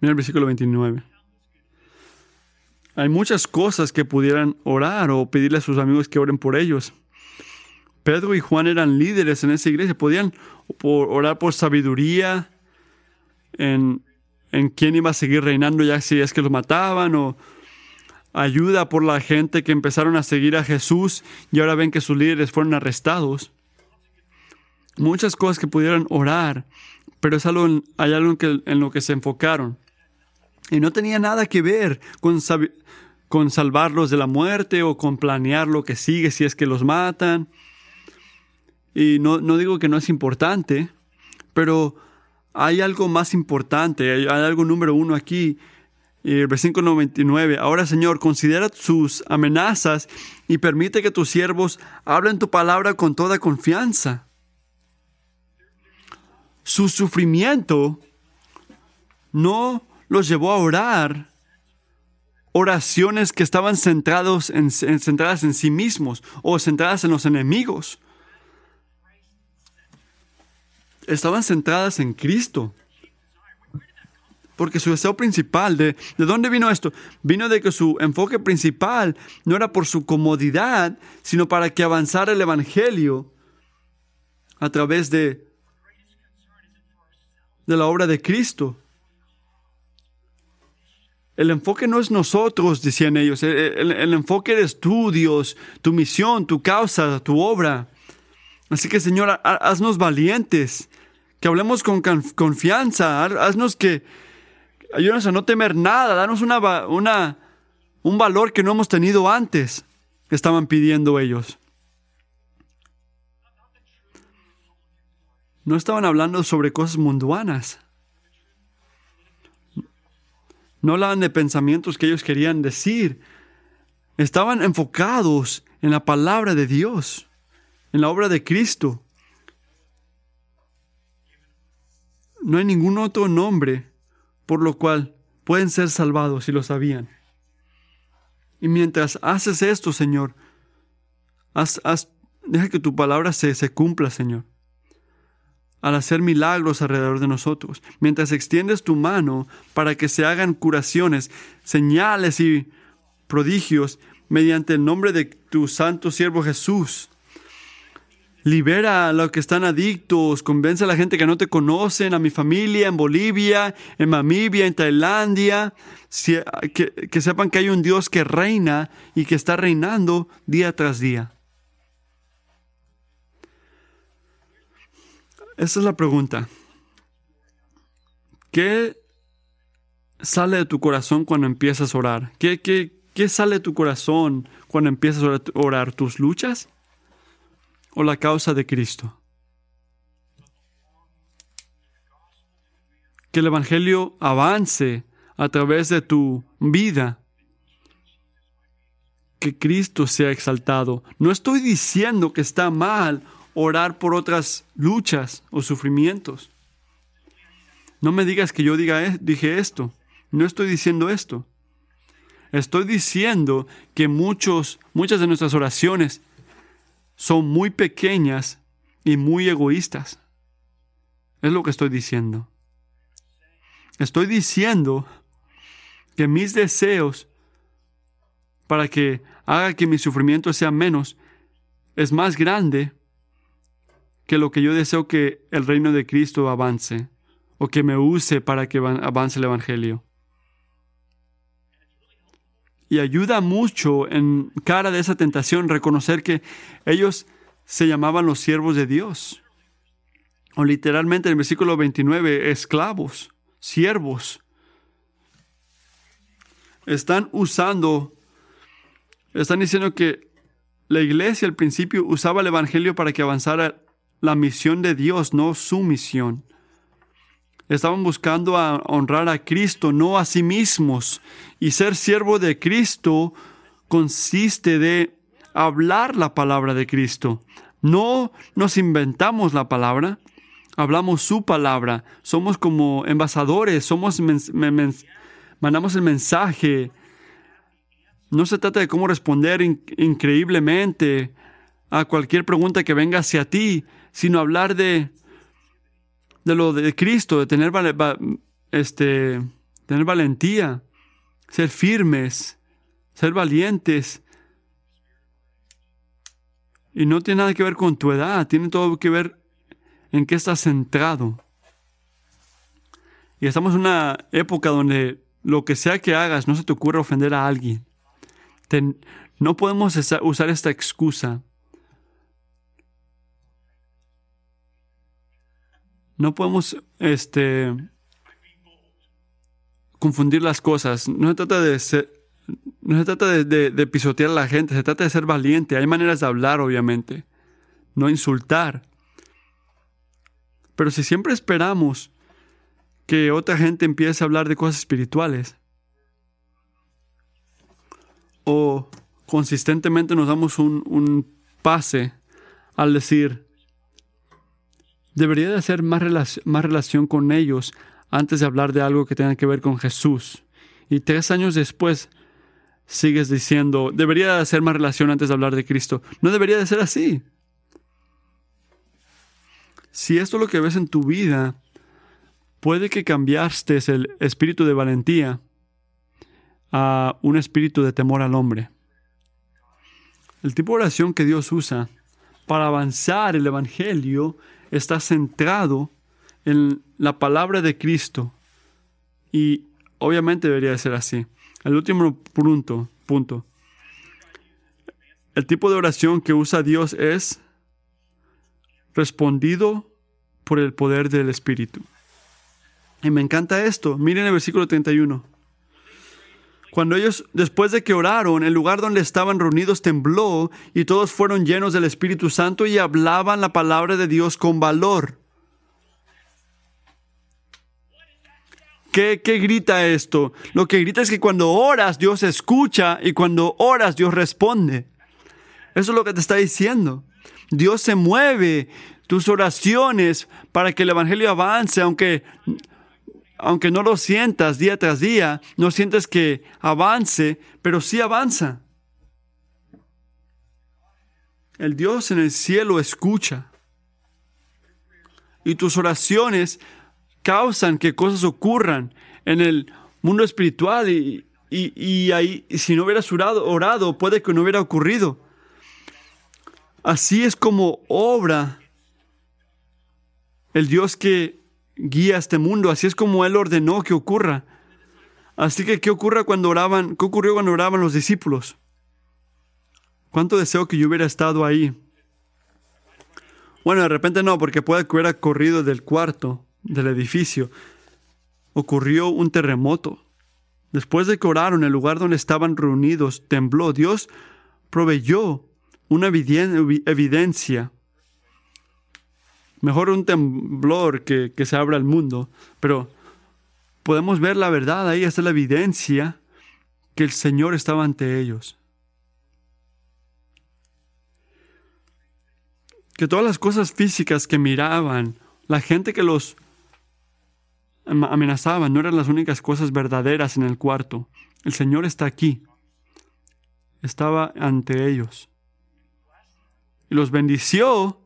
Mira 0.01 0.11
el 0.11 0.16
versículo 0.16 0.44
29. 0.44 1.03
Hay 2.96 3.09
muchas 3.09 3.46
cosas 3.46 3.94
que 3.94 4.05
pudieran 4.05 4.59
orar 4.64 5.11
o 5.11 5.31
pedirle 5.31 5.57
a 5.57 5.62
sus 5.62 5.79
amigos 5.79 6.07
que 6.07 6.18
oren 6.18 6.37
por 6.37 6.55
ellos. 6.57 6.92
Pedro 8.03 8.35
y 8.35 8.41
Juan 8.41 8.67
eran 8.67 8.99
líderes 8.99 9.45
en 9.45 9.51
esa 9.51 9.69
iglesia, 9.69 9.97
podían 9.97 10.33
orar 10.83 11.38
por 11.38 11.53
sabiduría, 11.53 12.51
en, 13.59 14.03
quién 14.75 14.97
iba 14.97 15.11
a 15.11 15.15
seguir 15.15 15.45
reinando 15.45 15.85
ya 15.85 16.01
si 16.01 16.21
es 16.21 16.33
que 16.33 16.43
lo 16.43 16.51
mataban 16.51 17.15
o 17.15 17.37
ayuda 18.33 18.88
por 18.88 19.05
la 19.05 19.21
gente 19.21 19.62
que 19.62 19.73
empezaron 19.73 20.17
a 20.17 20.23
seguir 20.23 20.57
a 20.57 20.65
Jesús 20.65 21.23
y 21.51 21.61
ahora 21.61 21.75
ven 21.75 21.91
que 21.91 22.01
sus 22.01 22.17
líderes 22.17 22.51
fueron 22.51 22.75
arrestados. 22.75 23.53
Muchas 24.97 25.37
cosas 25.37 25.59
que 25.59 25.67
pudieran 25.67 26.07
orar, 26.11 26.67
pero 27.21 27.37
es 27.37 27.47
algo, 27.47 27.83
hay 27.97 28.12
algo 28.12 28.37
en, 28.41 28.62
en 28.67 28.81
lo 28.81 28.91
que 28.91 29.01
se 29.01 29.12
enfocaron. 29.12 29.79
Y 30.71 30.81
no 30.81 30.93
tenía 30.93 31.19
nada 31.19 31.47
que 31.47 31.62
ver 31.62 32.01
con, 32.21 32.38
con 33.29 33.51
salvarlos 33.51 34.11
de 34.11 34.17
la 34.17 34.27
muerte 34.27 34.83
o 34.83 34.97
con 34.97 35.19
planear 35.19 35.69
lo 35.69 35.85
que 35.85 35.97
sigue 35.97 36.31
si 36.31 36.45
es 36.45 36.55
que 36.55 36.67
los 36.67 36.85
matan. 36.85 37.49
Y 38.95 39.19
no, 39.21 39.41
no 39.41 39.57
digo 39.57 39.79
que 39.79 39.89
no 39.89 39.97
es 39.97 40.09
importante, 40.09 40.91
pero 41.55 41.95
hay 42.53 42.81
algo 42.81 43.09
más 43.09 43.33
importante, 43.35 44.13
hay, 44.13 44.27
algo 44.27 44.65
número 44.65 44.95
uno 44.95 45.15
aquí. 45.15 45.59
El 46.25 46.47
versículo 46.47 46.93
99. 46.93 47.59
Ahora, 47.59 47.85
Señor, 47.85 48.21
considera 48.21 48.69
sus 48.73 49.25
amenazas 49.29 50.09
y 50.47 50.59
permite 50.59 51.03
que 51.03 51.11
tus 51.11 51.29
siervos 51.31 51.81
hablen 52.05 52.39
tu 52.39 52.49
palabra 52.49 52.95
con 52.95 53.15
toda 53.17 53.39
confianza. 53.41 54.27
Su 56.63 56.89
sufrimiento 56.89 57.99
no 59.33 59.85
los 60.09 60.29
llevó 60.29 60.53
a 60.53 60.59
orar 60.59 61.31
oraciones 62.53 63.33
que 63.33 63.43
estaban 63.43 63.77
centrados 63.77 64.51
en, 64.51 64.69
en- 64.83 65.01
centradas 65.01 65.43
en 65.43 65.55
sí 65.55 65.71
mismos 65.71 66.23
o 66.43 66.59
centradas 66.59 67.03
en 67.05 67.11
los 67.11 67.27
enemigos. 67.27 67.99
Estaban 71.07 71.43
centradas 71.43 72.01
en 72.01 72.12
Cristo. 72.15 72.75
Porque 74.57 74.79
su 74.79 74.91
deseo 74.91 75.17
principal, 75.17 75.77
de, 75.77 75.97
¿de 76.19 76.25
dónde 76.27 76.49
vino 76.51 76.71
esto? 76.71 76.93
Vino 77.23 77.49
de 77.49 77.61
que 77.61 77.73
su 77.73 77.97
enfoque 78.01 78.38
principal 78.38 79.17
no 79.45 79.57
era 79.57 79.73
por 79.73 79.87
su 79.87 80.05
comodidad, 80.05 80.99
sino 81.23 81.49
para 81.49 81.71
que 81.71 81.83
avanzara 81.83 82.33
el 82.33 82.41
Evangelio 82.41 83.33
a 84.61 84.71
través 84.71 85.11
de, 85.11 85.49
de 87.67 87.77
la 87.77 87.87
obra 87.87 88.07
de 88.07 88.21
Cristo. 88.21 88.79
El 91.37 91.51
enfoque 91.51 91.88
no 91.88 91.99
es 91.99 92.11
nosotros, 92.11 92.83
decían 92.83 93.17
ellos. 93.17 93.43
El, 93.43 93.91
el- 93.91 94.12
enfoque 94.15 94.53
eres 94.53 94.79
tú, 94.79 95.11
Dios, 95.11 95.57
tu 95.81 95.93
misión, 95.93 96.47
tu 96.47 96.62
causa, 96.62 97.19
tu 97.21 97.41
obra. 97.41 97.88
Así 98.69 98.88
que, 98.88 99.01
Señor, 99.01 99.31
ha- 99.31 99.41
haznos 99.57 99.97
valientes, 99.99 100.88
que 101.43 101.49
hablemos 101.49 101.83
con 101.83 102.03
conf- 102.05 102.35
confianza, 102.37 103.25
ha- 103.25 103.47
haznos 103.47 103.75
que, 103.75 104.05
ayúdanos 104.95 105.27
a 105.27 105.33
no 105.33 105.45
temer 105.45 105.75
nada, 105.75 106.15
danos 106.15 106.41
una, 106.41 107.37
un 108.05 108.17
valor 108.17 108.53
que 108.53 108.63
no 108.63 108.71
hemos 108.71 108.87
tenido 108.87 109.29
antes, 109.29 109.85
estaban 110.31 110.69
pidiendo 110.69 111.19
ellos. 111.19 111.59
No 115.65 115.75
estaban 115.75 116.05
hablando 116.05 116.45
sobre 116.45 116.73
cosas 116.73 116.97
mundanas. 116.97 117.81
No 120.81 120.93
hablaban 120.93 121.19
de 121.19 121.29
pensamientos 121.31 121.99
que 121.99 122.07
ellos 122.07 122.23
querían 122.23 122.63
decir. 122.63 123.21
Estaban 124.17 124.63
enfocados 124.63 125.65
en 125.81 125.91
la 125.91 126.05
palabra 126.05 126.55
de 126.55 126.69
Dios, 126.69 127.27
en 127.93 128.01
la 128.01 128.09
obra 128.11 128.29
de 128.29 128.45
Cristo. 128.45 129.02
No 132.43 132.59
hay 132.59 132.65
ningún 132.65 132.99
otro 132.99 133.29
nombre 133.29 133.91
por 134.47 134.63
lo 134.63 134.77
cual 134.77 135.15
pueden 135.45 135.71
ser 135.71 135.89
salvados 135.91 136.45
si 136.45 136.53
lo 136.53 136.63
sabían. 136.63 137.09
Y 138.61 138.69
mientras 138.69 139.19
haces 139.23 139.63
esto, 139.63 139.93
Señor, 139.93 140.35
haz- 141.55 141.81
haz- 141.85 142.09
deja 142.47 142.69
que 142.69 142.81
tu 142.81 142.95
palabra 142.95 143.33
se, 143.33 143.55
se 143.55 143.71
cumpla, 143.73 144.11
Señor 144.11 144.45
al 145.81 145.97
hacer 145.97 146.23
milagros 146.23 146.81
alrededor 146.81 147.19
de 147.19 147.27
nosotros, 147.27 147.83
mientras 147.99 148.31
extiendes 148.31 148.85
tu 148.85 148.95
mano 148.95 149.49
para 149.75 149.97
que 149.97 150.09
se 150.09 150.25
hagan 150.25 150.55
curaciones, 150.55 151.29
señales 151.65 152.39
y 152.39 152.71
prodigios 153.27 153.99
mediante 154.29 154.75
el 154.75 154.85
nombre 154.85 155.13
de 155.13 155.25
tu 155.25 155.67
santo 155.67 156.13
siervo 156.13 156.45
Jesús. 156.45 157.11
Libera 158.45 159.09
a 159.09 159.13
los 159.13 159.31
que 159.31 159.41
están 159.41 159.63
adictos, 159.63 160.43
convence 160.43 160.83
a 160.85 160.87
la 160.87 160.97
gente 160.97 161.17
que 161.17 161.27
no 161.27 161.37
te 161.37 161.47
conocen, 161.47 162.13
a 162.13 162.19
mi 162.19 162.31
familia 162.31 162.89
en 162.89 162.97
Bolivia, 162.97 163.75
en 163.99 164.11
Namibia, 164.11 164.67
en 164.67 164.75
Tailandia, 164.75 165.75
que, 166.75 166.93
que 167.11 167.21
sepan 167.21 167.51
que 167.51 167.59
hay 167.59 167.69
un 167.69 167.83
Dios 167.83 168.11
que 168.11 168.25
reina 168.25 168.91
y 169.15 169.27
que 169.27 169.37
está 169.37 169.57
reinando 169.57 170.29
día 170.47 170.75
tras 170.75 170.99
día. 170.99 171.33
Esa 175.57 175.79
es 175.79 175.85
la 175.85 175.97
pregunta. 175.97 176.49
¿Qué 178.51 178.97
sale 180.21 180.57
de 180.57 180.67
tu 180.67 180.81
corazón 180.81 181.25
cuando 181.25 181.47
empiezas 181.47 181.95
a 181.95 181.99
orar? 181.99 182.33
¿Qué, 182.39 182.61
qué, 182.61 183.01
qué 183.15 183.29
sale 183.29 183.57
de 183.57 183.61
tu 183.61 183.73
corazón 183.73 184.49
cuando 184.67 184.89
empiezas 184.89 185.23
a 185.23 185.41
orar? 185.55 185.93
¿Tus 185.93 186.19
luchas 186.19 186.69
o 187.95 188.03
la 188.03 188.17
causa 188.17 188.55
de 188.55 188.67
Cristo? 188.67 189.19
Que 193.31 193.41
el 193.41 193.47
Evangelio 193.47 194.17
avance 194.21 195.05
a 195.37 195.49
través 195.49 195.89
de 195.89 196.03
tu 196.03 196.45
vida. 196.61 197.19
Que 199.39 199.59
Cristo 199.59 200.07
sea 200.07 200.31
exaltado. 200.31 201.03
No 201.19 201.31
estoy 201.31 201.61
diciendo 201.61 202.33
que 202.33 202.43
está 202.43 202.71
mal 202.71 203.23
orar 203.55 203.99
por 203.99 204.15
otras 204.15 204.65
luchas 204.75 205.43
o 205.51 205.63
sufrimientos. 205.63 206.51
No 208.01 208.13
me 208.13 208.25
digas 208.25 208.53
que 208.53 208.63
yo 208.63 208.77
diga, 208.77 209.05
e- 209.05 209.19
dije 209.21 209.59
esto. 209.59 209.93
No 210.31 210.45
estoy 210.45 210.69
diciendo 210.69 211.09
esto. 211.09 211.47
Estoy 212.53 212.85
diciendo 212.85 213.67
que 213.95 214.09
muchos, 214.09 214.79
muchas 214.93 215.21
de 215.21 215.27
nuestras 215.27 215.55
oraciones 215.55 216.21
son 217.16 217.46
muy 217.48 217.70
pequeñas 217.70 218.59
y 219.05 219.16
muy 219.16 219.48
egoístas. 219.48 220.20
Es 221.40 221.53
lo 221.53 221.62
que 221.62 221.70
estoy 221.70 221.88
diciendo. 221.88 222.48
Estoy 223.98 224.27
diciendo 224.27 225.07
que 226.16 226.29
mis 226.29 226.55
deseos 226.55 227.29
para 228.66 228.88
que 228.88 229.22
haga 229.46 229.75
que 229.75 229.87
mi 229.87 229.98
sufrimiento 229.98 230.53
sea 230.53 230.70
menos 230.70 231.16
es 231.96 232.12
más 232.12 232.37
grande 232.37 232.92
que 234.27 234.38
lo 234.38 234.51
que 234.51 234.62
yo 234.62 234.72
deseo 234.72 235.09
que 235.09 235.46
el 235.51 235.66
reino 235.66 235.92
de 235.92 236.07
Cristo 236.07 236.48
avance 236.48 237.09
o 237.59 237.68
que 237.68 237.83
me 237.83 237.96
use 237.96 238.40
para 238.40 238.68
que 238.68 238.81
van- 238.81 239.05
avance 239.05 239.38
el 239.38 239.44
Evangelio. 239.44 240.03
Y 242.93 243.01
ayuda 243.01 243.41
mucho 243.41 244.07
en 244.07 244.53
cara 244.65 244.91
de 244.91 244.99
esa 244.99 245.15
tentación 245.15 245.71
reconocer 245.71 246.23
que 246.23 246.43
ellos 246.85 247.27
se 247.65 247.89
llamaban 247.89 248.27
los 248.27 248.39
siervos 248.39 248.77
de 248.77 248.85
Dios. 248.85 249.43
O 250.57 250.65
literalmente 250.67 251.31
en 251.31 251.31
el 251.31 251.37
versículo 251.37 251.79
29, 251.79 252.51
esclavos, 252.51 253.31
siervos. 253.61 254.43
Están 256.85 257.31
usando, 257.33 258.13
están 259.33 259.61
diciendo 259.61 259.95
que 259.95 260.29
la 260.89 261.01
iglesia 261.01 261.49
al 261.49 261.55
principio 261.55 262.05
usaba 262.05 262.43
el 262.43 262.49
Evangelio 262.49 262.95
para 262.95 263.15
que 263.15 263.23
avanzara 263.23 263.81
la 264.21 264.35
misión 264.35 264.83
de 264.83 264.95
Dios, 264.95 265.33
no 265.33 265.55
su 265.55 265.79
misión. 265.79 266.45
Estaban 267.73 268.03
buscando 268.03 268.59
a 268.59 268.83
honrar 268.87 269.31
a 269.31 269.43
Cristo, 269.43 269.93
no 269.93 270.19
a 270.19 270.27
sí 270.27 270.43
mismos. 270.43 271.23
Y 271.59 271.71
ser 271.71 271.97
siervo 271.97 272.39
de 272.39 272.59
Cristo 272.59 273.33
consiste 273.89 274.79
de 274.79 275.15
hablar 275.55 276.15
la 276.17 276.35
palabra 276.35 276.75
de 276.75 276.87
Cristo. 276.87 277.43
No 277.81 278.31
nos 278.55 278.77
inventamos 278.77 279.55
la 279.55 279.71
palabra, 279.71 280.19
hablamos 280.77 281.23
su 281.23 281.45
palabra. 281.45 282.05
Somos 282.21 282.59
como 282.59 283.05
envasadores, 283.07 283.87
somos 283.87 284.21
mandamos 285.61 285.95
el 285.95 286.03
mensaje. 286.03 286.91
No 288.31 288.45
se 288.45 288.59
trata 288.59 288.81
de 288.81 288.89
cómo 288.89 289.07
responder 289.09 289.63
in- 289.63 289.83
increíblemente 289.97 291.33
a 291.89 292.05
cualquier 292.05 292.45
pregunta 292.45 292.85
que 292.85 292.93
venga 292.95 293.21
hacia 293.21 293.49
ti, 293.49 293.85
sino 294.13 294.41
hablar 294.41 294.77
de, 294.77 295.11
de 296.45 296.55
lo 296.55 296.73
de 296.73 296.95
Cristo, 296.95 297.39
de 297.39 297.47
tener, 297.47 297.73
este, 298.71 299.41
tener 299.87 300.05
valentía, 300.05 300.83
ser 301.49 301.69
firmes, 301.69 302.59
ser 303.15 303.33
valientes. 303.33 304.23
Y 306.95 307.07
no 307.07 307.21
tiene 307.21 307.39
nada 307.39 307.55
que 307.55 307.63
ver 307.63 307.77
con 307.77 307.97
tu 307.97 308.13
edad, 308.13 308.47
tiene 308.47 308.69
todo 308.69 308.99
que 308.99 309.11
ver 309.11 309.39
en 310.11 310.27
qué 310.27 310.35
estás 310.35 310.61
centrado. 310.61 311.43
Y 313.41 313.47
estamos 313.47 313.75
en 313.75 313.81
una 313.81 314.19
época 314.31 314.69
donde 314.69 315.23
lo 315.43 315.65
que 315.65 315.75
sea 315.75 315.99
que 315.99 316.15
hagas, 316.15 316.47
no 316.47 316.55
se 316.55 316.65
te 316.65 316.73
ocurre 316.73 316.99
ofender 316.99 317.35
a 317.35 317.47
alguien. 317.47 317.85
Te- 318.69 318.95
no 319.38 319.57
podemos 319.57 319.97
usar 320.23 320.51
esta 320.51 320.71
excusa. 320.71 321.43
No 326.23 326.37
podemos 326.37 326.77
este, 327.00 327.77
confundir 329.98 330.40
las 330.40 330.60
cosas. 330.60 331.08
No 331.08 331.27
se 331.31 331.35
trata 331.35 331.60
de 331.60 331.73
no 332.81 332.98
se 332.98 333.04
trata 333.04 333.27
de 333.27 333.87
pisotear 333.88 334.31
a 334.31 334.35
la 334.35 334.46
gente, 334.46 334.73
se 334.73 334.85
trata 334.85 335.02
de 335.02 335.10
ser 335.10 335.27
valiente. 335.27 335.77
Hay 335.77 335.88
maneras 335.88 336.20
de 336.20 336.27
hablar, 336.27 336.60
obviamente. 336.60 337.25
No 337.96 338.08
insultar. 338.08 338.83
Pero 340.77 340.92
si 340.92 341.02
siempre 341.02 341.33
esperamos 341.33 342.12
que 343.06 343.33
otra 343.33 343.56
gente 343.56 343.85
empiece 343.85 344.23
a 344.23 344.27
hablar 344.27 344.48
de 344.48 344.54
cosas 344.54 344.79
espirituales, 344.79 345.56
o 348.44 348.88
consistentemente 349.27 350.14
nos 350.14 350.29
damos 350.29 350.60
un, 350.60 350.85
un 350.87 351.27
pase 351.62 352.12
al 352.77 352.94
decir, 352.94 353.44
debería 355.15 355.50
de 355.50 355.56
hacer 355.56 355.83
más, 355.83 356.02
relac- 356.02 356.42
más 356.44 356.65
relación 356.65 357.06
con 357.06 357.33
ellos 357.33 357.73
antes 358.10 358.40
de 358.40 358.46
hablar 358.46 358.73
de 358.73 358.83
algo 358.83 359.06
que 359.06 359.15
tenga 359.15 359.37
que 359.37 359.46
ver 359.46 359.60
con 359.60 359.79
Jesús. 359.79 360.44
Y 360.90 361.00
tres 361.00 361.31
años 361.31 361.54
después 361.54 362.10
sigues 362.87 363.29
diciendo, 363.29 363.90
debería 363.94 364.38
hacer 364.38 364.60
más 364.60 364.75
relación 364.75 365.10
antes 365.10 365.29
de 365.29 365.35
hablar 365.35 365.54
de 365.56 365.65
Cristo. 365.65 366.02
No 366.21 366.31
debería 366.31 366.58
de 366.58 366.67
ser 366.67 366.81
así. 366.81 367.23
Si 369.90 370.19
esto 370.19 370.37
es 370.37 370.40
lo 370.40 370.48
que 370.48 370.60
ves 370.60 370.77
en 370.77 370.88
tu 370.88 371.02
vida, 371.02 371.54
puede 372.60 372.90
que 372.90 373.04
cambiaste 373.04 373.79
el 373.88 374.15
espíritu 374.21 374.65
de 374.65 374.73
valentía 374.73 375.40
a 376.71 377.19
un 377.23 377.37
espíritu 377.37 377.83
de 377.83 377.92
temor 377.92 378.23
al 378.23 378.35
hombre. 378.35 378.71
El 380.42 380.54
tipo 380.54 380.73
de 380.73 380.83
oración 380.83 381.15
que 381.15 381.25
Dios 381.25 381.52
usa 381.52 381.88
para 382.46 382.67
avanzar 382.67 383.37
el 383.37 383.46
Evangelio 383.46 384.37
está 384.73 384.98
centrado 384.98 385.90
en 386.44 386.83
la 386.98 387.20
palabra 387.20 387.62
de 387.62 387.79
Cristo. 387.79 388.35
Y 389.31 389.66
obviamente 389.98 390.48
debería 390.48 390.77
ser 390.79 390.94
así. 390.94 391.27
El 391.62 391.77
último 391.77 392.16
punto, 392.16 392.88
punto. 393.06 393.46
El 395.35 395.46
tipo 395.46 395.70
de 395.70 395.77
oración 395.77 396.20
que 396.20 396.33
usa 396.33 396.62
Dios 396.62 396.94
es 396.94 397.40
respondido 398.94 399.88
por 400.44 400.58
el 400.58 400.75
poder 400.75 401.08
del 401.08 401.29
Espíritu. 401.29 401.81
Y 403.02 403.10
me 403.10 403.20
encanta 403.20 403.64
esto. 403.64 403.96
Miren 403.98 404.27
el 404.27 404.33
versículo 404.33 404.66
31. 404.66 405.25
Cuando 406.73 406.96
ellos, 406.96 407.27
después 407.35 407.70
de 407.70 407.85
que 407.85 407.92
oraron, 407.92 408.42
el 408.42 408.54
lugar 408.54 408.81
donde 408.81 409.02
estaban 409.02 409.38
reunidos 409.38 409.83
tembló 409.83 410.50
y 410.73 410.87
todos 410.87 411.12
fueron 411.12 411.44
llenos 411.44 411.75
del 411.75 411.85
Espíritu 411.85 412.31
Santo 412.31 412.64
y 412.64 412.79
hablaban 412.79 413.42
la 413.42 413.52
palabra 413.52 413.98
de 413.98 414.08
Dios 414.08 414.38
con 414.38 414.58
valor. 414.58 415.18
¿Qué, 418.90 419.20
grita 419.23 419.87
esto? 419.87 420.33
Lo 420.54 420.66
que 420.66 420.81
grita 420.81 421.02
es 421.02 421.10
que 421.10 421.20
cuando 421.20 421.50
oras 421.50 421.98
Dios 421.98 422.23
escucha 422.23 422.98
y 423.02 423.12
cuando 423.12 423.54
oras 423.58 423.94
Dios 423.94 424.14
responde. 424.14 424.87
Eso 425.75 425.92
es 425.92 425.94
lo 425.94 426.04
que 426.04 426.14
te 426.14 426.20
está 426.20 426.37
diciendo. 426.37 427.04
Dios 427.50 427.83
se 427.83 427.96
mueve 427.96 428.70
tus 429.06 429.29
oraciones 429.29 430.27
para 430.52 430.73
que 430.73 430.85
el 430.85 430.90
Evangelio 430.90 431.29
avance, 431.29 431.83
aunque, 431.83 432.23
aunque 433.43 433.73
no 433.73 433.83
lo 433.83 433.97
sientas 433.97 434.59
día 434.59 434.79
tras 434.79 435.01
día, 435.01 435.40
no 435.57 435.73
sientes 435.73 436.07
que 436.07 436.45
avance, 436.61 437.40
pero 437.61 437.81
sí 437.81 438.01
avanza. 438.01 438.61
El 441.59 441.77
Dios 441.77 442.13
en 442.13 442.21
el 442.21 442.31
cielo 442.31 442.79
escucha. 442.79 443.51
Y 445.45 445.57
tus 445.57 445.77
oraciones 445.77 446.61
causan 447.23 447.79
que 447.79 447.97
cosas 447.97 448.23
ocurran 448.23 448.95
en 449.25 449.40
el 449.40 449.73
mundo 450.03 450.23
espiritual 450.23 450.88
y, 450.88 452.13
ahí, 452.13 452.47
si 452.49 452.77
no 452.77 452.85
hubieras 452.85 453.11
orado, 453.11 453.99
puede 453.99 454.23
que 454.23 454.33
no 454.33 454.43
hubiera 454.43 454.61
ocurrido. 454.61 455.21
Así 456.85 457.25
es 457.25 457.35
como 457.35 457.81
obra 457.88 458.61
el 460.55 460.69
Dios 460.69 460.97
que 460.97 461.42
guía 461.77 462.18
este 462.18 462.38
mundo, 462.38 462.70
así 462.70 462.87
es 462.87 462.94
como 462.94 463.25
Él 463.25 463.37
ordenó 463.37 463.83
que 463.83 463.94
ocurra. 463.94 464.44
Así 465.37 465.64
que, 465.64 465.81
¿qué 465.81 465.90
ocurre 465.90 466.25
cuando 466.25 466.48
oraban? 466.48 466.96
¿Qué 466.96 467.04
ocurrió 467.04 467.35
cuando 467.35 467.52
oraban 467.52 467.81
los 467.81 467.94
discípulos? 467.94 468.56
¿Cuánto 470.10 470.37
deseo 470.37 470.68
que 470.68 470.77
yo 470.77 470.88
hubiera 470.88 471.06
estado 471.06 471.44
ahí? 471.44 471.75
Bueno, 473.64 473.83
de 473.83 473.88
repente 473.88 474.23
no, 474.23 474.38
porque 474.38 474.60
puede 474.60 474.87
que 474.87 474.96
hubiera 474.96 475.14
corrido 475.14 475.62
del 475.62 475.83
cuarto 475.83 476.44
del 476.62 476.87
edificio, 476.88 477.50
ocurrió 478.52 479.08
un 479.08 479.31
terremoto. 479.31 480.04
Después 480.73 481.06
de 481.06 481.18
que 481.18 481.27
oraron, 481.27 481.64
el 481.64 481.73
lugar 481.73 481.98
donde 481.98 482.16
estaban 482.16 482.56
reunidos 482.56 483.25
tembló. 483.29 483.73
Dios 483.73 484.08
proveyó 484.70 485.44
una 485.88 486.06
evidencia. 486.06 487.73
Mejor 489.63 489.88
un 489.88 490.04
temblor 490.04 491.04
que, 491.04 491.33
que 491.35 491.46
se 491.46 491.56
abra 491.56 491.77
al 491.77 491.85
mundo, 491.85 492.29
pero 492.60 492.90
podemos 493.83 494.21
ver 494.21 494.37
la 494.37 494.50
verdad 494.50 494.88
ahí, 494.88 495.04
está 495.04 495.23
la 495.23 495.31
evidencia 495.31 496.21
que 496.94 497.04
el 497.04 497.10
Señor 497.10 497.54
estaba 497.54 497.85
ante 497.85 498.21
ellos. 498.21 498.58
Que 502.94 503.08
todas 503.08 503.25
las 503.25 503.38
cosas 503.38 503.73
físicas 503.73 504.27
que 504.27 504.38
miraban, 504.38 505.17
la 505.46 505.60
gente 505.60 505.92
que 505.92 506.02
los 506.02 506.37
amenazaban, 507.85 508.73
no 508.73 508.81
eran 508.81 508.96
las 508.96 509.08
únicas 509.08 509.42
cosas 509.42 509.73
verdaderas 509.73 510.37
en 510.37 510.42
el 510.42 510.58
cuarto. 510.58 511.08
El 511.44 511.52
Señor 511.52 511.85
está 511.85 512.04
aquí. 512.04 512.42
Estaba 513.81 514.33
ante 514.37 514.88
ellos. 514.88 515.29
Y 516.90 516.94
los 516.94 517.10
bendició 517.10 518.02